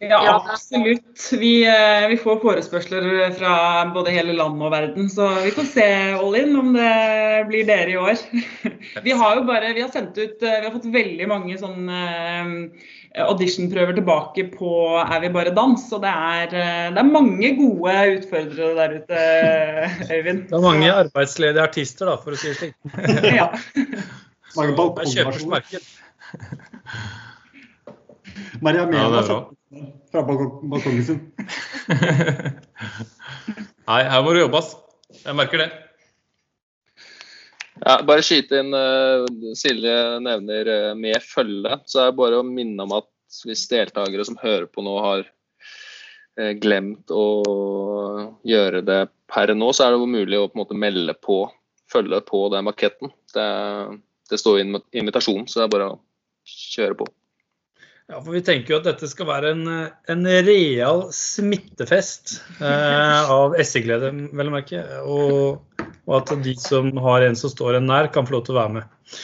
Ja, 0.00 0.24
Ja. 0.24 0.44
absolutt. 0.52 1.32
Vi, 1.32 1.66
eh, 1.66 2.08
vi 2.08 2.16
får 2.16 2.36
forespørsler 2.42 3.32
fra 3.34 3.54
både 3.94 4.12
hele 4.14 4.32
land 4.36 4.62
og 4.62 4.70
verden, 4.70 5.08
så 5.10 5.26
vi 5.42 5.50
får 5.50 5.66
se 5.72 5.86
all 6.14 6.36
in 6.38 6.54
om 6.56 6.70
det 6.76 6.92
blir 7.48 7.66
dere 7.66 7.90
i 7.90 7.96
år. 7.98 8.14
Vi 9.02 9.10
har 9.10 9.40
jo 9.40 9.42
bare, 9.48 9.72
vi 9.74 9.82
har 9.82 9.90
sendt 9.90 10.14
ut, 10.18 10.38
eh, 10.42 10.60
vi 10.60 10.68
har 10.68 10.76
fått 10.76 10.86
veldig 10.94 11.28
mange 11.28 11.58
sånne 11.58 11.98
eh, 12.06 13.26
auditionprøver 13.26 13.98
tilbake 13.98 14.46
på 14.54 14.70
Er 15.02 15.20
vi 15.20 15.32
bare 15.34 15.50
dans, 15.56 15.82
og 15.92 16.02
det 16.06 16.14
er, 16.14 16.46
det 16.94 17.02
er 17.02 17.10
mange 17.10 17.52
gode 17.58 17.98
utfordrere 18.20 18.78
der 18.78 18.96
ute, 19.00 19.18
Øyvind. 20.14 20.46
Det 20.46 20.58
er 20.60 20.66
mange 20.68 20.94
arbeidsledige 20.94 21.66
artister, 21.66 22.06
da, 22.06 22.16
for 22.22 22.36
å 22.36 22.38
si 22.38 22.54
det 22.54 22.58
slik. 22.62 22.74
Ja. 23.40 23.50
Mange 24.54 24.72
er 24.72 24.78
balkongversjoner. 24.78 25.88
Maria 28.62 28.86
Ja, 28.86 28.86
Mena 28.86 29.22
bra. 29.26 29.57
Fra 30.12 30.22
balkongen 30.24 31.04
sin. 31.04 31.20
Nei, 33.88 34.02
her 34.04 34.24
må 34.24 34.34
det 34.34 34.44
jobbes. 34.44 34.72
Jeg 35.22 35.38
merker 35.38 35.64
det. 35.64 35.68
Ja, 37.78 38.00
bare 38.06 38.24
skyte 38.26 38.62
inn 38.62 38.74
eh, 38.74 39.26
Silje 39.56 39.96
nevner 40.24 40.70
eh, 40.72 40.94
med 40.98 41.22
følge. 41.24 41.78
Så 41.86 42.02
er 42.02 42.10
det 42.10 42.18
bare 42.18 42.40
å 42.40 42.46
minne 42.46 42.84
om 42.84 42.96
at 42.98 43.08
hvis 43.46 43.68
deltakere 43.70 44.24
som 44.26 44.38
hører 44.40 44.66
på 44.70 44.82
nå 44.84 44.96
har 45.04 45.22
eh, 46.40 46.54
glemt 46.58 47.12
å 47.14 47.26
gjøre 48.48 48.82
det 48.86 49.04
per 49.30 49.54
nå, 49.54 49.70
så 49.72 49.86
er 49.86 49.94
det 49.94 50.10
mulig 50.10 50.40
å 50.40 50.48
på 50.48 50.58
en 50.58 50.64
måte 50.64 50.80
melde 50.80 51.14
på 51.22 51.44
følge 51.92 52.20
på 52.28 52.42
den 52.52 52.66
maketten. 52.68 53.12
Det, 53.34 53.48
det 54.30 54.40
står 54.40 54.60
i 54.60 54.66
invitasjonen, 55.00 55.46
så 55.48 55.60
det 55.60 55.68
er 55.68 55.74
bare 55.76 55.92
å 55.92 56.00
kjøre 56.48 56.98
på. 56.98 57.08
Ja, 58.08 58.22
for 58.24 58.32
Vi 58.32 58.40
tenker 58.40 58.72
jo 58.72 58.78
at 58.80 58.86
dette 58.88 59.08
skal 59.10 59.28
være 59.28 59.50
en, 59.52 59.66
en 60.08 60.28
real 60.46 61.02
smittefest 61.12 62.38
eh, 62.56 63.32
av 63.34 63.56
SE-glede, 63.60 64.08
vel 64.32 64.48
å 64.48 64.54
merke. 64.54 64.80
Og, 65.04 65.82
og 66.08 66.14
at 66.16 66.32
de 66.44 66.54
som 66.56 66.88
har 67.04 67.26
en 67.26 67.36
som 67.36 67.52
står 67.52 67.76
en 67.76 67.90
nær, 67.90 68.08
kan 68.14 68.24
få 68.24 68.38
lov 68.38 68.46
til 68.46 68.56
å 68.56 68.62
være 68.62 68.74
med. 68.78 69.18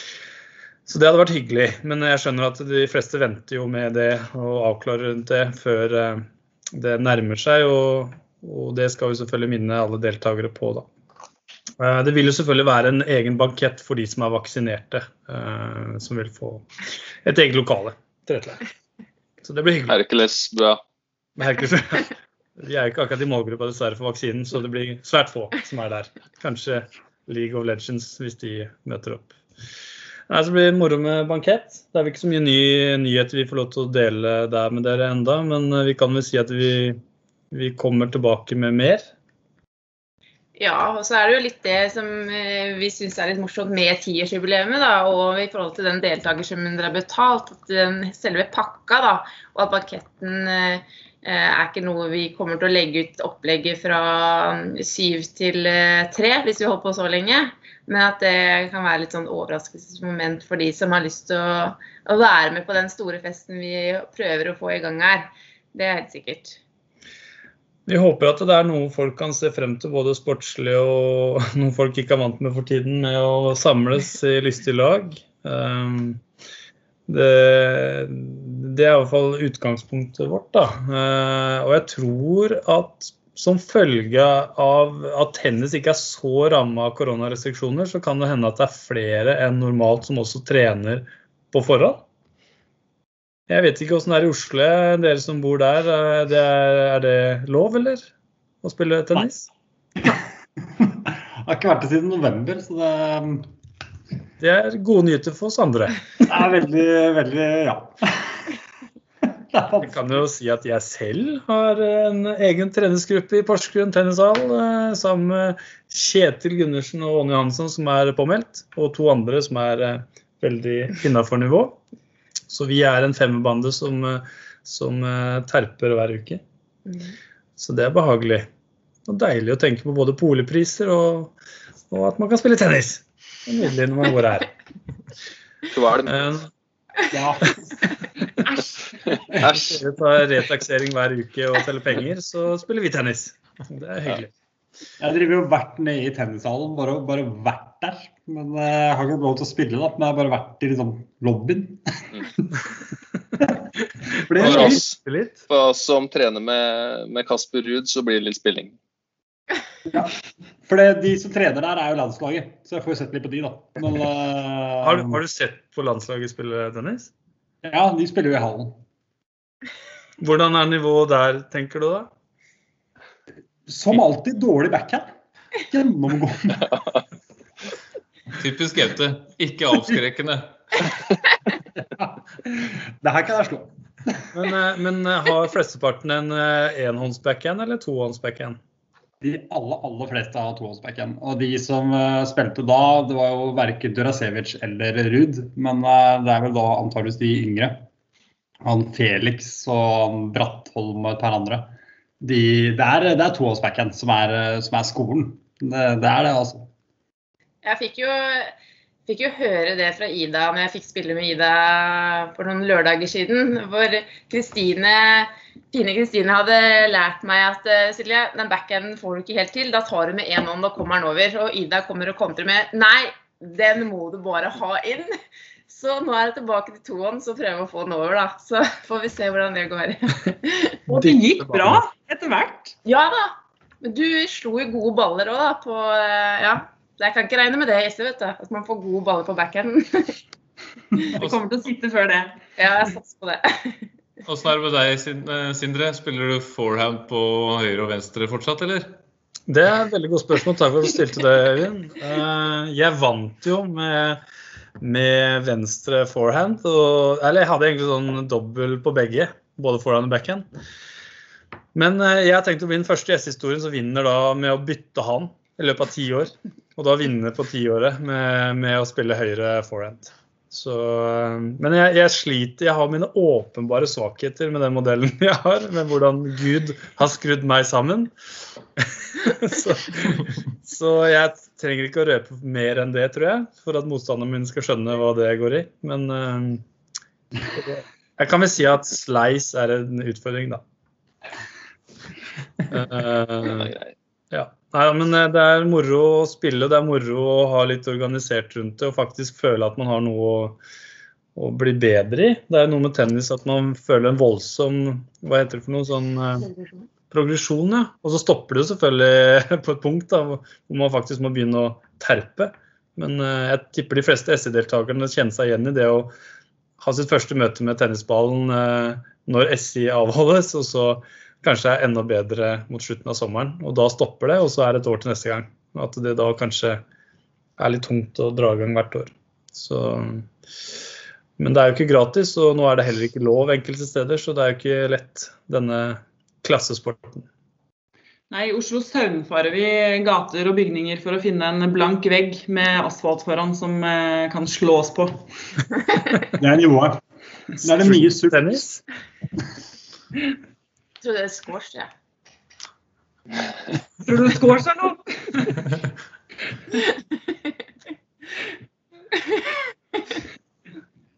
Så 0.85 1.01
det 1.01 1.09
hadde 1.09 1.23
vært 1.23 1.33
hyggelig. 1.33 1.67
Men 1.81 2.05
jeg 2.05 2.21
skjønner 2.21 2.51
at 2.51 2.61
de 2.69 2.85
fleste 2.91 3.23
venter 3.25 3.57
jo 3.57 3.65
med 3.65 3.97
det 3.97 4.11
og 4.37 4.67
avklarer 4.69 5.09
rundt 5.09 5.33
det 5.33 5.43
før 5.63 5.97
eh, 6.03 6.23
det 6.85 6.99
nærmer 7.01 7.41
seg. 7.41 7.65
Og, 7.65 8.13
og 8.45 8.71
det 8.77 8.91
skal 8.93 9.15
vi 9.15 9.21
selvfølgelig 9.23 9.53
minne 9.55 9.81
alle 9.81 10.01
deltakere 10.05 10.53
på, 10.53 10.75
da. 10.77 10.85
Eh, 11.81 11.99
Det 12.05 12.13
vil 12.13 12.29
jo 12.29 12.37
selvfølgelig 12.37 12.69
være 12.69 12.93
en 12.93 13.05
egen 13.17 13.41
bankett 13.41 13.81
for 13.81 13.97
de 13.97 14.05
som 14.13 14.29
er 14.29 14.37
vaksinerte, 14.37 15.07
eh, 15.25 15.93
som 15.97 16.21
vil 16.21 16.29
få 16.37 16.59
et 17.25 17.33
eget 17.33 17.57
lokale 17.57 17.97
tilrettelagt. 18.27 18.75
Så 19.45 19.53
det 19.53 19.63
blir 19.65 19.77
hyggelig. 19.77 19.91
Hercules, 19.93 20.37
bra. 20.57 20.75
Hercules, 21.41 21.75
ja. 21.79 22.05
Vi 22.65 22.77
er 22.77 22.87
jo 22.87 22.93
ikke 22.93 23.03
akkurat 23.03 23.23
i 23.25 23.27
målgruppa 23.27 23.67
dessverre 23.67 23.97
for 23.99 24.07
vaksinen, 24.07 24.45
så 24.47 24.61
det 24.63 24.69
blir 24.71 24.93
svært 25.03 25.27
få 25.33 25.49
som 25.67 25.81
er 25.83 25.89
der. 25.91 26.05
Kanskje 26.39 26.85
League 27.27 27.57
of 27.59 27.65
Legends 27.67 28.13
hvis 28.21 28.37
de 28.39 28.53
møter 28.87 29.17
opp. 29.17 29.35
Nei, 30.31 30.39
så 30.41 30.53
blir 30.53 30.69
det 30.69 30.77
moro 30.79 30.97
med 31.01 31.27
bankett. 31.29 31.67
Det 31.91 31.99
er 31.99 32.05
vel 32.05 32.13
ikke 32.13 32.23
så 32.23 32.29
mye 32.31 32.45
ny, 32.45 32.59
nyheter 33.03 33.41
vi 33.41 33.45
får 33.49 33.59
lov 33.59 33.67
til 33.73 33.83
å 33.83 33.91
dele 33.93 34.31
der 34.53 34.73
med 34.73 34.87
dere 34.87 35.11
enda, 35.13 35.37
men 35.45 35.67
eh, 35.69 35.85
vi 35.91 35.97
kan 35.99 36.15
vel 36.15 36.25
si 36.25 36.39
at 36.41 36.53
vi, 36.53 36.71
vi 37.53 37.73
kommer 37.77 38.09
tilbake 38.13 38.57
med 38.57 38.79
mer. 38.79 39.03
Ja, 40.55 40.75
og 40.95 41.01
så 41.03 41.17
er 41.19 41.27
det 41.27 41.35
jo 41.35 41.43
litt 41.43 41.65
det 41.65 41.79
som 41.91 42.05
eh, 42.31 42.75
vi 42.79 42.87
syns 42.93 43.17
er 43.19 43.33
litt 43.33 43.41
morsomt 43.41 43.73
med 43.75 43.99
tiårsjubileet, 44.03 44.71
da, 44.79 44.93
og 45.11 45.41
i 45.41 45.49
forhold 45.51 45.73
til 45.75 45.89
den 45.89 45.99
deltakersummen 46.03 46.77
dere 46.77 46.93
har 46.93 46.95
betalt, 46.95 47.51
at 47.51 47.73
den 47.73 47.97
selve 48.15 48.45
pakka, 48.53 49.01
da, 49.03 49.11
og 49.57 49.65
at 49.65 49.73
banketten 49.73 50.47
eh, 50.47 50.95
er 51.25 51.59
ikke 51.65 51.83
noe 51.83 52.07
vi 52.13 52.29
kommer 52.37 52.61
til 52.61 52.69
å 52.69 52.71
legge 52.71 53.03
ut 53.03 53.23
opplegget 53.27 53.81
fra 53.83 53.99
syv 54.79 55.27
til 55.35 55.67
eh, 55.67 56.07
tre, 56.15 56.31
hvis 56.47 56.63
vi 56.63 56.69
holder 56.69 56.83
på 56.85 56.95
så 57.01 57.11
lenge. 57.11 57.43
Men 57.91 58.07
at 58.07 58.23
det 58.23 58.71
kan 58.71 58.85
være 58.85 59.03
litt 59.03 59.13
sånn 59.13 59.27
overraskelsesmoment 59.29 60.45
for 60.47 60.61
de 60.61 60.71
som 60.73 60.95
har 60.95 61.03
lyst 61.05 61.27
til 61.29 61.41
å, 61.41 61.73
å 62.09 62.21
være 62.21 62.55
med 62.55 62.65
på 62.65 62.77
den 62.77 62.87
store 62.93 63.19
festen 63.21 63.59
vi 63.59 63.75
prøver 64.15 64.53
å 64.53 64.59
få 64.61 64.71
i 64.77 64.83
gang 64.85 65.03
her. 65.03 65.27
Det 65.75 65.85
er 65.85 65.99
helt 65.99 66.15
sikkert. 66.15 66.55
Vi 67.85 67.99
håper 68.01 68.31
at 68.31 68.41
det 68.41 68.55
er 68.55 68.65
noe 68.67 68.89
folk 68.93 69.17
kan 69.19 69.33
se 69.37 69.51
frem 69.53 69.75
til, 69.81 69.93
både 69.93 70.15
sportslig 70.17 70.73
og 70.79 71.41
noe 71.59 71.73
folk 71.75 71.97
ikke 72.01 72.17
er 72.17 72.23
vant 72.23 72.41
med 72.41 72.55
for 72.55 72.67
tiden, 72.67 73.01
med 73.05 73.17
å 73.21 73.53
samles 73.59 74.17
i 74.25 74.39
lystig 74.45 74.77
lag. 74.77 75.11
Um, 75.45 76.15
Det, 77.05 77.25
det 78.73 78.85
er 78.89 79.03
fall 79.05 79.35
utgangspunktet 79.45 80.25
vårt. 80.25 80.47
Da. 80.57 80.63
Uh, 80.89 81.59
Og 81.67 81.73
jeg 81.75 81.83
tror 81.91 82.55
at 82.65 83.11
som 83.35 83.59
følge 83.59 84.23
av 84.23 85.03
at 85.11 85.35
tennis 85.35 85.75
ikke 85.75 85.91
er 85.91 85.99
så 85.99 86.47
ramma 86.53 86.87
av 86.87 86.95
koronarestriksjoner, 86.97 87.85
så 87.89 87.99
kan 88.03 88.21
det 88.21 88.31
hende 88.31 88.47
at 88.47 88.61
det 88.61 88.69
er 88.69 88.77
flere 88.79 89.35
enn 89.43 89.59
normalt 89.59 90.07
som 90.07 90.21
også 90.21 90.41
trener 90.47 91.03
på 91.53 91.61
forhånd. 91.67 92.04
Jeg 93.45 93.61
vet 93.61 93.81
ikke 93.83 93.99
åssen 93.99 94.09
det 94.09 94.17
er 94.17 94.25
i 94.25 94.29
Oslo, 94.33 94.67
dere 95.03 95.21
som 95.21 95.41
bor 95.43 95.59
der. 95.61 95.85
Er 95.85 96.29
det, 96.29 96.39
er 96.41 97.01
det 97.03 97.17
lov, 97.53 97.75
eller? 97.77 97.99
Å 98.65 98.71
spille 98.73 99.03
tennis? 99.05 99.43
Jeg 99.93 100.09
har 101.45 101.53
ikke 101.53 101.69
vært 101.69 101.83
det 101.85 101.91
siden 101.91 102.09
november, 102.09 102.57
så 102.65 102.79
det, 102.79 104.15
Det 104.41 104.49
er 104.49 104.77
gode 104.87 105.05
nyheter 105.11 105.35
for 105.37 105.51
oss 105.51 105.59
andre. 105.61 105.91
det 106.17 106.31
er 106.33 106.55
veldig, 106.57 106.87
veldig 107.21 107.49
Ja. 107.69 107.77
Er 109.55 109.85
Jeg 109.85 109.91
kan 109.93 110.09
jo 110.11 110.25
si 110.27 110.49
at 110.51 110.65
jeg 110.67 110.83
selv 110.83 111.37
har 111.47 111.77
en 111.79 112.25
egen 112.33 112.73
treningsgruppe 112.75 113.37
i 113.39 113.45
Porsgrunn 113.47 113.93
tennishall 113.95 114.41
eh, 114.51 114.95
sammen 114.99 115.29
med 115.29 115.61
Kjetil 115.87 116.57
Gundersen 116.59 117.05
og 117.07 117.21
Ånne 117.21 117.37
Johansson, 117.37 117.69
som 117.71 117.87
er 117.93 118.11
påmeldt, 118.17 118.65
og 118.75 118.91
to 118.97 119.07
andre 119.13 119.39
som 119.45 119.61
er 119.61 119.85
eh, 119.85 120.25
veldig 120.43 120.75
innafor 121.07 121.39
nivå. 121.39 121.61
Så 122.47 122.67
vi 122.69 122.81
er 122.87 123.05
en 123.05 123.15
femmerbande 123.17 123.71
som, 123.75 124.03
eh, 124.05 124.35
som 124.63 125.03
eh, 125.03 125.39
terper 125.49 125.95
hver 125.97 126.15
uke. 126.19 126.39
Så 127.55 127.75
det 127.77 127.87
er 127.87 127.95
behagelig. 127.95 128.43
Og 129.09 129.19
deilig 129.21 129.53
å 129.53 129.61
tenke 129.61 129.85
på 129.85 129.93
både 129.95 130.15
polepriser 130.17 130.89
og, 130.91 131.31
og 131.93 132.07
at 132.09 132.19
man 132.21 132.31
kan 132.31 132.41
spille 132.41 132.57
tennis. 132.59 132.99
Det 133.45 133.53
er 133.53 133.59
nydelig 133.61 133.89
når 133.91 133.99
man 134.01 134.15
går 134.15 134.29
her. 134.31 134.47
Kvalm. 135.75 136.09
det? 136.09 136.51
Ja. 137.13 137.35
Æsj. 139.05 139.65
Vi 139.83 139.91
tar 139.99 140.25
retaksering 140.31 140.95
hver 140.95 141.13
uke 141.19 141.49
og 141.51 141.59
teller 141.67 141.83
penger, 141.85 142.21
så 142.25 142.55
spiller 142.61 142.85
vi 142.85 142.93
tennis. 142.93 143.27
Det 143.69 143.85
er 143.85 144.01
hyggelig. 144.01 144.31
Jeg 144.75 145.15
driver 145.15 145.37
jo 145.37 145.43
vært 145.51 145.77
nede 145.83 146.07
i 146.09 146.13
tennishallen, 146.15 146.73
bare, 146.77 146.97
bare 147.07 147.25
vært 147.45 147.71
der. 147.85 147.99
Men 148.31 148.55
eh, 148.57 148.69
jeg 148.89 148.95
har 148.99 149.05
ikke 149.09 149.21
lov 149.23 149.35
til 149.39 149.45
å 149.45 149.49
spille, 149.49 149.77
da. 149.79 149.89
Men 149.95 150.05
jeg 150.05 150.11
har 150.11 150.19
bare 150.21 150.33
vært 150.35 150.65
i 150.65 150.71
liksom, 150.71 150.93
lobbyen. 151.25 151.65
For 154.25 154.39
er 154.39 154.47
For 154.47 154.61
oss, 154.63 154.85
for 155.45 155.57
oss 155.71 155.81
som 155.85 156.07
trener 156.09 156.41
med, 156.41 157.09
med 157.13 157.27
Kasper 157.27 157.61
Ruud, 157.65 157.89
så 157.91 158.01
blir 158.05 158.21
det 158.21 158.29
litt 158.29 158.37
spilling. 158.39 158.71
For 160.65 160.79
det, 160.79 161.01
de 161.03 161.11
som 161.21 161.33
trener 161.33 161.59
der, 161.61 161.77
er 161.81 161.91
jo 161.91 161.99
landslaget. 161.99 162.47
Så 162.65 162.77
jeg 162.77 162.85
får 162.85 162.93
jo 162.95 162.97
sett 163.01 163.13
litt 163.13 163.25
på 163.27 163.31
de, 163.33 163.43
da. 163.45 163.51
Men, 163.83 163.99
uh, 163.99 164.07
Har, 164.87 164.97
du- 165.01 165.11
har 165.11 165.25
du 165.25 165.29
sett 165.29 165.59
på 165.75 165.85
landslaget 165.85 166.31
spille 166.33 166.69
tennis? 166.73 167.11
Ja, 167.67 167.89
de 167.97 168.07
spiller 168.09 168.31
jo 168.33 168.39
i 168.39 168.43
hallen. 168.45 168.71
Hvordan 170.25 170.55
er 170.55 170.71
nivået 170.71 171.11
der, 171.11 171.41
tenker 171.53 171.83
du 171.83 171.89
da? 171.91 172.01
Som 173.67 173.99
alltid 173.99 174.39
dårlig 174.39 174.71
backhand. 174.71 175.03
Gjennomgående. 175.71 176.69
Typisk 178.43 178.75
Gaute. 178.75 179.13
Ikke 179.37 179.67
avskrekkende. 179.67 180.41
Det 183.01 183.11
her 183.11 183.25
kan 183.25 183.39
jeg 183.39 183.49
slå. 183.49 183.59
Men, 184.35 184.53
eh, 184.53 184.77
men 184.77 185.05
eh, 185.05 185.27
har 185.27 185.47
flesteparten 185.47 186.11
en 186.11 186.31
eh, 186.31 186.85
enhåndsbackhand 186.85 187.61
eller 187.61 187.77
tohåndsbackhand? 187.81 188.57
De 189.23 189.37
aller, 189.49 189.79
aller 189.87 190.07
fleste 190.11 190.39
har 190.39 190.57
tohåndsbackhand. 190.57 191.17
Og 191.23 191.39
de 191.39 191.49
som 191.61 191.89
spilte 192.29 192.65
da, 192.67 192.81
det 193.07 193.15
var 193.17 193.31
jo 193.31 193.53
verken 193.57 193.95
Durasevic 193.95 194.57
eller 194.65 194.99
Ruud. 195.09 195.39
Men 195.55 195.81
det 195.81 196.33
er 196.33 196.43
vel 196.43 196.53
da 196.53 196.65
antageligvis 196.75 197.21
de 197.23 197.31
yngre. 197.47 197.69
Han 198.67 198.83
Felix 198.93 199.63
og 199.71 199.87
han 199.87 200.27
Brattholm 200.35 201.07
og 201.07 201.15
et 201.15 201.23
par 201.23 201.39
andre. 201.39 201.61
De, 202.23 202.41
det 202.77 202.85
er, 202.85 203.09
det 203.17 203.23
er 203.23 203.33
tohåndsbackhand 203.35 203.95
som, 203.95 204.11
som 204.63 204.77
er 204.79 204.87
skolen. 204.87 205.25
Det, 205.59 205.81
det 206.01 206.11
er 206.11 206.27
det, 206.27 206.35
altså. 206.35 206.61
Jeg 207.65 207.79
fikk 207.79 207.99
jo, 208.03 208.11
fikk 209.09 209.23
jo 209.25 209.31
høre 209.39 209.73
det 209.79 209.89
fra 209.97 210.07
Ida 210.11 210.45
når 210.51 210.61
jeg 210.65 210.73
fikk 210.75 210.85
spille 210.85 211.15
med 211.17 211.31
Ida 211.33 211.51
for 212.35 212.47
noen 212.47 212.65
lørdager 212.69 213.09
siden. 213.09 213.57
Hvor 213.71 213.97
Kristine, 214.31 214.95
fine 215.73 215.95
Kristine 215.97 216.37
hadde 216.37 216.59
lært 216.93 217.25
meg 217.27 217.43
at 217.49 217.69
eh, 217.71 217.91
Silje, 217.97 218.27
den 218.37 218.51
backhanden 218.51 218.99
får 219.01 219.15
du 219.15 219.25
ikke 219.25 219.39
helt 219.41 219.55
til. 219.57 219.73
Da 219.73 219.83
tar 219.87 220.11
du 220.11 220.19
med 220.19 220.29
én 220.29 220.47
hånd, 220.47 220.63
da 220.65 220.71
kommer 220.75 221.01
den 221.01 221.09
over. 221.11 221.39
Og 221.45 221.57
Ida 221.57 221.83
kommer 221.89 222.13
og 222.13 222.19
kontrer 222.21 222.47
med 222.47 222.77
Nei, 222.77 223.09
den 223.59 223.87
må 223.89 224.11
du 224.13 224.21
bare 224.25 224.53
ha 224.53 224.79
inn. 224.87 225.07
Så 225.71 225.97
nå 226.05 226.13
er 226.15 226.29
jeg 226.29 226.35
tilbake 226.39 226.73
til 226.75 226.83
tohånd, 226.93 227.23
så 227.25 227.33
prøver 227.35 227.51
jeg 227.51 227.63
å 227.63 227.69
få 227.69 227.85
den 227.85 227.95
over, 227.97 228.13
da. 228.15 228.27
Så 228.41 228.61
får 228.89 229.03
vi 229.05 229.11
se 229.13 229.31
hvordan 229.31 229.57
det 229.57 229.65
går. 229.71 229.95
Og 230.91 231.01
det 231.05 231.15
gikk 231.17 231.45
bra 231.51 231.73
etter 232.11 232.31
hvert. 232.31 232.75
Ja 232.89 233.07
da. 233.13 233.25
Men 233.83 233.93
du 233.97 234.05
slo 234.31 234.55
jo 234.61 234.69
gode 234.73 234.95
baller 234.97 235.29
òg, 235.33 235.41
da. 235.41 235.51
På 235.65 235.81
eh, 235.97 236.45
Ja. 236.45 236.55
Jeg 236.95 237.11
kan 237.11 237.25
ikke 237.27 237.35
regne 237.41 237.57
med 237.59 237.67
det 237.67 237.75
i 237.83 237.89
vet 237.99 238.21
du. 238.21 238.23
At 238.23 238.51
man 238.55 238.63
får 238.63 238.77
gode 238.79 239.01
baller 239.03 239.25
på 239.27 239.33
backhanden. 239.35 239.83
Det 239.91 241.27
kommer 241.31 241.49
til 241.51 241.57
å 241.59 241.63
sitte 241.65 241.89
før 241.91 242.07
det. 242.07 242.21
Ja, 242.55 242.77
jeg 242.79 242.93
satser 242.93 243.17
på 243.19 243.27
det. 243.27 243.41
Åssen 244.31 244.47
er 244.47 244.61
det 244.61 244.63
med 244.63 244.77
deg, 244.77 245.25
eh, 245.35 245.49
Sindre? 245.59 245.89
Spiller 245.97 246.31
du 246.31 246.45
forehand 246.45 247.01
på 247.09 247.19
høyre 247.59 247.83
og 247.83 247.91
venstre 247.91 248.29
fortsatt, 248.31 248.63
eller? 248.63 248.85
Det 249.45 249.61
er 249.61 249.83
et 249.83 249.91
veldig 249.91 250.09
godt 250.13 250.23
spørsmål. 250.23 250.55
Takk 250.57 250.71
for 250.71 250.79
at 250.79 250.87
du 250.87 250.93
stilte 250.93 251.25
det, 251.25 251.35
Øyvind. 251.51 251.83
Eh, 251.99 252.71
Jeg 252.79 252.95
vant 253.03 253.49
jo 253.51 253.59
med, 253.67 254.23
med 254.81 255.45
venstre 255.47 256.03
forehand. 256.09 256.65
Og, 256.67 257.21
eller 257.21 257.43
jeg 257.43 257.51
hadde 257.51 257.69
egentlig 257.69 257.89
sånn 257.91 258.27
dobbel 258.31 258.77
på 258.83 258.93
begge, 258.95 259.29
både 259.61 259.81
forehand 259.83 260.09
og 260.09 260.15
backhand. 260.15 260.61
Men 261.79 261.99
eh, 262.03 262.25
jeg 262.29 262.43
tenkte 262.47 262.67
å 262.67 262.71
bli 262.71 262.79
den 262.79 262.87
første 262.87 263.13
i 263.13 263.17
S-historien 263.17 263.63
som 263.63 263.73
vinner 263.73 264.07
da 264.07 264.19
med 264.37 264.53
å 264.53 264.61
bytte 264.67 265.03
han 265.05 265.29
i 265.59 265.67
løpet 265.67 265.87
av 265.87 265.95
ti 265.95 266.09
år. 266.15 266.35
Og 266.75 266.87
da 266.87 266.97
vinne 266.99 267.31
på 267.35 267.47
tiåret 267.47 268.01
med, 268.03 268.59
med 268.59 268.81
å 268.81 268.87
spille 268.87 269.17
høyre 269.19 269.57
forehand. 269.67 270.11
Så, 270.55 270.75
eh, 271.03 271.37
men 271.59 271.75
jeg, 271.75 271.95
jeg 271.99 272.13
sliter. 272.13 272.69
Jeg 272.69 272.77
har 272.77 272.91
mine 272.91 273.09
åpenbare 273.19 273.87
svakheter 273.89 274.51
med 274.53 274.63
den 274.63 274.75
modellen 274.77 275.11
jeg 275.29 275.35
har. 275.43 275.67
Med 275.75 275.89
hvordan 275.91 276.21
Gud 276.39 276.71
har 277.01 277.11
skrudd 277.11 277.43
meg 277.47 277.65
sammen. 277.67 278.07
så, 279.61 279.75
så 280.67 280.93
jeg 281.11 281.33
trenger 281.61 281.89
ikke 281.89 282.03
å 282.05 282.07
røpe 282.11 282.39
mer 282.43 282.79
enn 282.83 282.95
det, 282.95 283.09
tror 283.15 283.27
jeg, 283.29 283.43
for 283.65 283.79
at 283.79 283.89
motstanderen 283.89 284.33
min 284.37 284.47
skal 284.47 284.65
skjønne 284.69 284.97
hva 285.01 285.11
det 285.17 285.33
går 285.41 285.57
i. 285.59 285.63
Men 285.91 286.07
eh, 286.15 287.41
jeg 288.21 288.31
kan 288.31 288.43
vel 288.45 288.51
si 288.51 288.67
at 288.69 288.87
slice 288.87 289.59
er 289.59 289.75
en 289.81 290.05
utfordring, 290.05 290.55
da. 290.55 290.63
Er 292.65 293.95
ja. 294.33 294.45
Nei, 294.75 294.87
men 294.97 295.13
eh, 295.15 295.29
det 295.31 295.43
er 295.53 295.69
moro 295.69 296.01
å 296.21 296.25
spille, 296.27 296.67
det 296.71 296.75
er 296.77 296.87
moro 296.87 297.21
å 297.21 297.37
ha 297.53 297.61
litt 297.69 297.87
organisert 297.91 298.55
rundt 298.57 298.81
det 298.81 298.89
og 298.89 298.97
faktisk 298.97 299.39
føle 299.45 299.67
at 299.67 299.77
man 299.79 299.87
har 299.91 300.03
noe 300.03 300.31
å, 300.31 300.41
å 301.39 301.51
bli 301.55 301.75
bedre 301.79 302.27
i. 302.31 302.35
Det 302.51 302.59
er 302.59 302.67
noe 302.71 302.83
med 302.83 302.95
tennis 302.97 303.31
at 303.31 303.47
man 303.47 303.71
føler 303.77 304.11
en 304.11 304.19
voldsom 304.19 304.81
Hva 305.23 305.41
heter 305.41 305.61
det 305.61 305.67
for 305.67 305.77
noe? 305.77 305.87
Sånn 305.87 306.11
eh, 306.19 306.75
progresjon, 307.15 307.71
ja. 307.71 307.85
Og 308.03 308.13
så 308.13 308.21
stopper 308.21 308.59
det 308.59 308.67
selvfølgelig 308.73 309.59
på 309.65 309.75
et 309.75 309.83
punkt 309.83 310.11
da, 310.11 310.21
hvor 310.27 310.79
man 310.83 310.93
faktisk 310.93 311.23
må 311.23 311.31
begynne 311.35 311.61
å 311.61 311.73
terpe. 312.03 312.51
Men 312.99 313.19
eh, 313.19 313.49
jeg 313.53 313.65
tipper 313.79 313.99
de 313.99 314.07
fleste 314.09 314.39
SI-deltakerne 314.39 315.11
kjenner 315.11 315.35
seg 315.35 315.51
igjen 315.51 315.71
i 315.71 315.75
det 315.75 315.87
å 315.91 316.07
ha 316.85 316.93
sitt 316.93 317.11
første 317.11 317.37
møte 317.39 317.63
med 317.65 317.79
tennisballen 317.79 318.51
eh, 318.51 318.89
når 319.31 319.55
SI 319.57 319.87
avholdes, 319.93 320.51
og 320.59 320.67
så 320.67 320.85
kanskje 321.45 321.71
er 321.71 321.85
enda 321.87 322.03
bedre 322.05 322.49
mot 322.71 322.83
slutten 322.83 323.11
av 323.11 323.17
sommeren. 323.17 323.55
Og 323.65 323.75
da 323.77 323.87
stopper 323.91 324.33
det, 324.33 324.39
og 324.43 324.49
så 324.53 324.65
er 324.65 324.75
det 324.75 324.83
et 324.83 324.89
år 324.91 325.01
til 325.01 325.13
neste 325.13 325.31
gang. 325.31 325.45
At 325.85 325.97
det 326.01 326.15
da 326.19 326.31
kanskje 326.37 326.79
er 327.55 327.71
litt 327.71 327.85
tungt 327.87 328.19
å 328.19 328.31
dra 328.35 328.53
i 328.55 328.61
gang 328.61 328.75
hvert 328.75 328.97
år. 329.03 329.13
Så, 329.55 329.77
men 331.39 331.55
det 331.55 331.61
er 331.61 331.69
jo 331.69 331.77
ikke 331.77 331.93
gratis, 331.93 332.33
og 332.41 332.57
nå 332.59 332.67
er 332.69 332.79
det 332.79 332.89
heller 332.89 333.07
ikke 333.07 333.23
lov 333.23 333.53
enkelte 333.53 333.87
steder, 333.87 334.19
så 334.19 334.35
det 334.35 334.43
er 334.43 334.51
jo 334.51 334.59
ikke 334.59 334.91
lett, 334.95 335.29
denne 335.51 335.79
klassesporten. 336.47 337.23
Nei, 338.33 338.49
I 338.49 338.55
Oslo 338.57 338.81
saumfarer 338.81 339.53
vi 339.53 339.67
gater 340.03 340.47
og 340.49 340.57
bygninger 340.57 340.97
for 341.03 341.15
å 341.15 341.21
finne 341.21 341.45
en 341.45 341.71
blank 341.71 342.07
vegg 342.09 342.39
med 342.51 342.81
asfalt 342.81 343.21
foran 343.23 343.53
som 343.55 343.77
eh, 343.85 344.25
kan 344.33 344.49
slås 344.49 344.89
på. 344.97 345.05
Det 346.41 346.41
er 346.41 346.59
nivået. 346.59 346.97
Det 347.45 347.69
er 347.69 347.83
det 347.83 347.91
mye 347.91 348.09
sult. 348.11 348.35
Trodde 351.05 351.19
det 351.21 351.27
er 351.27 351.33
squash, 351.37 351.75
jeg. 351.77 351.85
Tror 354.07 354.17
du 354.25 354.29
squash 354.33 354.65
er 354.71 354.77
noe? 354.79 354.95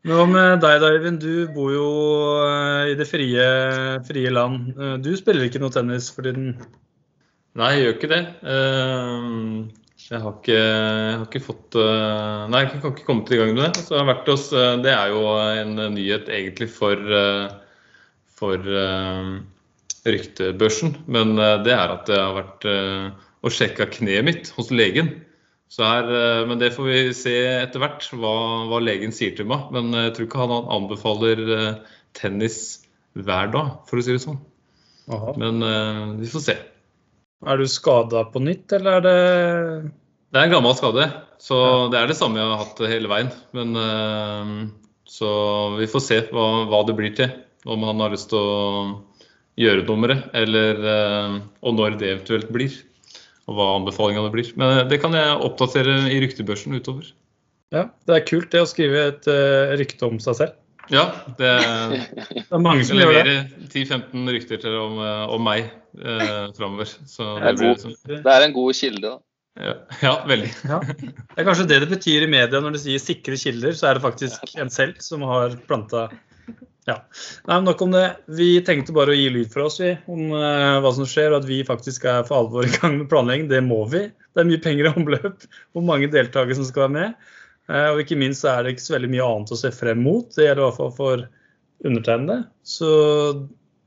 Men 0.07 0.15
Hva 0.15 0.25
med 0.31 0.61
deg 0.63 0.83
da? 0.83 0.89
Du 1.19 1.31
bor 1.55 1.71
jo 1.71 1.87
eh, 2.43 2.91
i 2.91 2.99
det 2.99 3.07
frie, 3.09 3.47
frie 4.07 4.29
land. 4.31 4.69
Eh, 4.75 4.95
Du 5.03 5.09
spiller 5.19 5.47
ikke 5.47 5.59
noe 5.63 5.71
tennis 5.73 6.11
for 6.11 6.27
tiden? 6.27 6.53
Nei, 7.57 7.71
jeg 7.77 7.83
gjør 7.87 7.95
ikke 7.97 8.11
det. 8.13 8.21
Eh, 8.43 9.25
Jeg 10.07 10.21
har 10.23 10.35
ikke, 10.37 10.55
jeg 10.55 11.15
har 11.17 11.25
ikke 11.27 11.43
fått 11.47 11.75
Nei, 11.79 12.61
jeg 12.63 12.69
kan 12.83 12.91
ikke 12.93 13.07
komme 13.07 13.23
til 13.27 13.35
i 13.35 13.41
gang 13.41 13.55
med 13.57 13.63
det. 13.65 13.83
Så 13.87 13.95
jeg 13.95 14.03
har 14.03 14.11
vært 14.13 14.29
hos, 14.31 14.45
det 14.83 14.93
er 14.93 15.07
jo 15.15 15.23
en 15.63 15.73
nyhet 15.95 16.27
egentlig 16.31 16.69
for, 16.71 16.95
for 18.39 18.59
ryktebørsen. 20.15 20.95
Men 21.11 21.37
eh, 21.37 21.57
det 21.65 21.75
er 21.75 21.95
at 21.99 22.11
jeg 22.11 22.21
har 22.23 22.37
vært 22.37 22.67
eh, 22.71 23.07
og 23.45 23.53
sjekka 23.53 23.89
kneet 23.93 24.25
mitt 24.27 24.51
hos 24.57 24.71
legen. 24.73 25.13
Så 25.71 25.83
her, 25.83 26.07
eh, 26.07 26.43
men 26.47 26.59
det 26.61 26.73
får 26.75 26.87
vi 26.87 26.99
se 27.17 27.35
etter 27.65 27.83
hvert, 27.83 28.07
hva, 28.15 28.33
hva 28.71 28.81
legen 28.83 29.13
sier 29.15 29.35
til 29.37 29.49
meg. 29.51 29.67
Men 29.75 29.91
jeg 29.95 30.15
tror 30.15 30.29
ikke 30.29 30.43
han 30.45 30.71
anbefaler 30.77 31.43
eh, 31.57 31.97
tennis 32.17 32.59
hver 33.17 33.51
dag, 33.53 33.77
for 33.89 33.99
å 33.99 34.05
si 34.05 34.15
det 34.15 34.23
sånn. 34.23 34.39
Aha. 35.13 35.33
Men 35.39 35.63
eh, 35.63 36.03
vi 36.21 36.31
får 36.31 36.43
se. 36.49 36.57
Er 37.47 37.59
du 37.61 37.67
skada 37.69 38.25
på 38.33 38.41
nytt, 38.41 38.71
eller 38.73 38.97
er 38.97 39.03
det 39.05 39.17
Det 40.33 40.39
er 40.39 40.47
en 40.47 40.55
gammel 40.55 40.73
skade, 40.77 41.05
så 41.39 41.57
det 41.93 41.99
er 41.99 42.09
det 42.09 42.17
samme 42.17 42.39
jeg 42.41 42.49
har 42.49 42.63
hatt 42.63 42.81
hele 42.89 43.11
veien. 43.11 43.29
Men 43.57 43.77
eh, 43.83 44.55
Så 45.07 45.29
vi 45.77 45.87
får 45.91 46.03
se 46.03 46.21
hva, 46.31 46.47
hva 46.71 46.81
det 46.87 46.97
blir 46.97 47.13
til. 47.15 47.29
om 47.67 47.83
han 47.83 47.99
har 47.99 48.13
lyst 48.13 48.29
til 48.31 48.39
å 48.39 49.03
gjøre 49.57 49.85
nummeret, 49.87 50.27
eller 50.37 50.83
eh, 50.93 51.39
og 51.65 51.77
når 51.77 51.97
det 52.01 52.11
eventuelt 52.13 52.51
blir. 52.53 52.75
Og 53.47 53.55
hva 53.55 53.67
anbefalingene 53.77 54.31
blir. 54.33 54.49
Men 54.59 54.89
det 54.91 54.99
kan 54.99 55.15
jeg 55.15 55.39
oppdatere 55.39 56.01
i 56.11 56.19
ryktebørsen 56.19 56.75
utover. 56.75 57.07
Ja, 57.71 57.87
Det 58.07 58.15
er 58.15 58.25
kult 58.27 58.49
det 58.51 58.63
å 58.63 58.67
skrive 58.67 59.05
et 59.09 59.27
uh, 59.27 59.73
rykte 59.79 60.07
om 60.07 60.19
seg 60.23 60.35
selv. 60.39 60.57
Ja, 60.91 61.05
det, 61.39 61.53
det 62.35 62.43
er 62.43 62.63
mange 62.63 62.83
som 62.87 62.99
gjør 62.99 63.13
det. 63.15 63.23
leverer 63.27 63.71
10-15 63.71 64.33
rykter 64.35 64.61
til 64.63 64.75
om, 64.79 64.99
om 65.31 65.43
meg 65.43 65.65
eh, 65.99 66.51
framover. 66.55 66.91
Det, 66.91 67.55
det, 67.57 68.19
det, 68.19 68.35
er 68.35 68.45
en 68.45 68.55
god 68.55 68.77
kilde, 68.77 69.09
da. 69.09 69.17
Ja, 69.57 69.73
ja 70.03 70.13
veldig. 70.29 70.51
Ja. 70.69 70.79
Det 70.85 71.41
er 71.41 71.47
kanskje 71.47 71.67
det 71.71 71.81
det 71.83 71.89
betyr 71.91 72.27
i 72.27 72.31
media 72.31 72.61
når 72.61 72.77
de 72.77 72.83
sier 72.83 73.01
sikre 73.01 73.39
kilder, 73.39 73.75
så 73.75 73.89
er 73.89 73.97
det 73.97 74.05
faktisk 74.05 74.55
en 74.61 74.71
selv 74.73 74.99
som 75.03 75.25
har 75.27 75.57
planta 75.69 76.07
ja. 76.87 76.95
Nei, 77.49 77.57
Nok 77.65 77.81
om 77.83 77.91
det. 77.91 78.05
Vi 78.39 78.49
tenkte 78.65 78.95
bare 78.95 79.11
å 79.11 79.17
gi 79.17 79.27
lyd 79.33 79.49
for 79.51 79.67
oss 79.67 79.79
vi, 79.81 79.91
om 80.07 80.31
uh, 80.31 80.79
hva 80.83 80.91
som 80.95 81.07
skjer, 81.07 81.33
og 81.33 81.41
at 81.41 81.49
vi 81.49 81.59
faktisk 81.67 82.07
er 82.07 82.23
for 82.27 82.41
alvor 82.41 82.67
i 82.67 82.71
gang 82.77 82.95
med 83.01 83.09
planlegging. 83.11 83.49
Det 83.51 83.59
må 83.65 83.81
vi. 83.91 84.05
Det 84.07 84.43
er 84.43 84.47
mye 84.47 84.61
penger 84.63 84.87
i 84.87 84.93
omløp, 84.93 85.47
og 85.75 85.87
mange 85.87 86.09
deltakere 86.13 86.55
som 86.55 86.67
skal 86.67 86.87
være 86.87 86.95
med. 86.95 87.33
Uh, 87.67 87.89
og 87.91 88.03
ikke 88.03 88.19
minst 88.19 88.47
er 88.47 88.63
det 88.63 88.75
ikke 88.75 88.85
så 88.85 88.95
veldig 88.95 89.11
mye 89.17 89.27
annet 89.27 89.51
å 89.51 89.59
se 89.59 89.73
frem 89.75 89.99
mot. 90.05 90.29
Det 90.31 90.47
gjelder 90.47 90.63
i 90.63 90.67
hvert 90.69 90.79
fall 90.79 90.95
for 90.95 91.25
undertegnede. 91.87 92.39
Så 92.63 92.91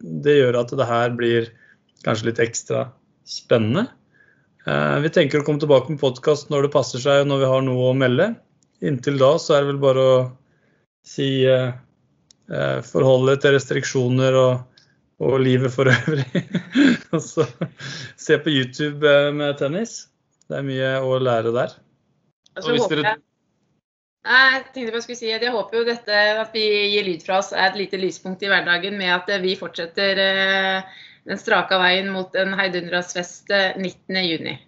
det 0.01 0.37
gjør 0.37 0.61
at 0.61 0.77
det 0.77 0.91
her 0.93 1.17
blir 1.17 1.49
kanskje 2.05 2.31
litt 2.31 2.45
ekstra 2.45 2.91
spennende. 3.29 3.89
Uh, 4.69 5.01
vi 5.01 5.13
tenker 5.13 5.41
å 5.41 5.47
komme 5.47 5.63
tilbake 5.63 5.89
med 5.89 6.03
podkast 6.03 6.53
når 6.53 6.69
det 6.69 6.77
passer 6.77 7.01
seg, 7.01 7.25
og 7.25 7.33
når 7.33 7.47
vi 7.47 7.55
har 7.55 7.65
noe 7.65 7.89
å 7.89 7.97
melde. 7.97 8.35
Inntil 8.85 9.17
da 9.21 9.39
så 9.41 9.57
er 9.57 9.65
det 9.65 9.73
vel 9.73 9.81
bare 9.89 10.05
å 10.05 10.19
si 11.07 11.31
Eh, 12.51 12.81
forholde 12.83 13.37
til 13.39 13.55
restriksjoner 13.55 14.35
og, 14.35 14.85
og 15.23 15.37
livet 15.43 15.71
for 15.71 15.91
øvrig. 15.91 16.27
og 17.15 17.21
så 17.23 17.47
se 18.19 18.39
på 18.43 18.51
YouTube 18.51 19.07
eh, 19.07 19.31
med 19.35 19.59
tennis. 19.61 20.09
Det 20.51 20.59
er 20.59 20.67
mye 20.67 20.95
å 21.07 21.19
lære 21.23 21.53
der. 21.55 21.77
Altså, 22.59 22.89
dere... 22.91 23.19
Jeg 24.21 24.65
tenkte 24.75 24.93
bare 24.93 25.05
skulle 25.05 25.17
si 25.17 25.31
at 25.33 25.45
jeg 25.47 25.55
håper 25.55 25.79
jo 25.79 25.85
dette 25.87 26.17
at 26.43 26.51
vi 26.53 26.65
gir 26.93 27.07
lyd 27.07 27.23
fra 27.25 27.39
oss 27.41 27.55
er 27.55 27.71
et 27.71 27.79
lite 27.79 28.01
lyspunkt 28.03 28.43
i 28.45 28.51
hverdagen 28.51 28.99
med 28.99 29.15
at 29.15 29.31
vi 29.41 29.55
fortsetter 29.57 30.19
eh, 30.21 30.99
den 31.31 31.41
straka 31.41 31.79
veien 31.81 32.11
mot 32.13 32.35
en 32.37 32.53
heidundrasfest 32.59 33.49
19.6. 33.79 34.59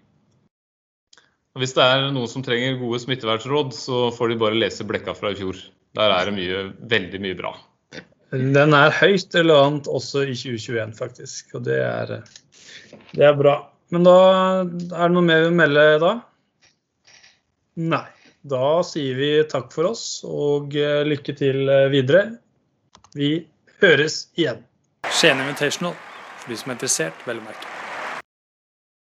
Hvis 1.60 1.76
det 1.76 1.84
er 1.84 2.06
noen 2.14 2.30
som 2.30 2.46
trenger 2.46 2.78
gode 2.80 3.02
smittevernråd, 3.02 3.74
så 3.76 4.06
får 4.14 4.32
de 4.32 4.40
bare 4.40 4.56
lese 4.56 4.86
Blekka 4.88 5.12
fra 5.18 5.34
i 5.34 5.36
fjor. 5.36 5.58
Der 5.98 6.14
er 6.14 6.30
det 6.30 6.38
mye, 6.38 6.64
veldig 6.88 7.20
mye 7.26 7.36
bra. 7.36 7.52
Den 8.32 8.72
er 8.72 8.94
høyst 8.96 9.34
relevant 9.36 9.88
også 9.92 10.24
i 10.24 10.36
2021, 10.36 10.94
faktisk. 10.96 11.52
Og 11.58 11.66
det 11.66 11.78
er, 11.84 12.14
det 13.12 13.26
er 13.28 13.36
bra. 13.36 13.58
Men 13.92 14.06
da 14.08 14.16
er 14.64 14.72
det 14.72 15.12
noe 15.12 15.26
mer 15.26 15.50
å 15.50 15.54
melde 15.54 15.86
da? 16.00 16.12
Nei. 17.92 18.06
Da 18.42 18.80
sier 18.82 19.14
vi 19.14 19.28
takk 19.46 19.68
for 19.70 19.92
oss 19.92 20.24
og 20.26 20.74
eh, 20.74 21.04
lykke 21.06 21.34
til 21.38 21.68
eh, 21.70 21.86
videre. 21.92 22.24
Vi 23.14 23.36
høres 23.84 24.24
igjen. 24.34 24.64
Skien 25.12 25.38
Invitational, 25.44 25.94
for 26.40 26.50
de 26.50 26.58
som 26.58 26.72
er 26.72 26.80
interessert, 26.80 27.22
vel 27.28 27.38
å 27.38 27.46
merke. 27.46 27.71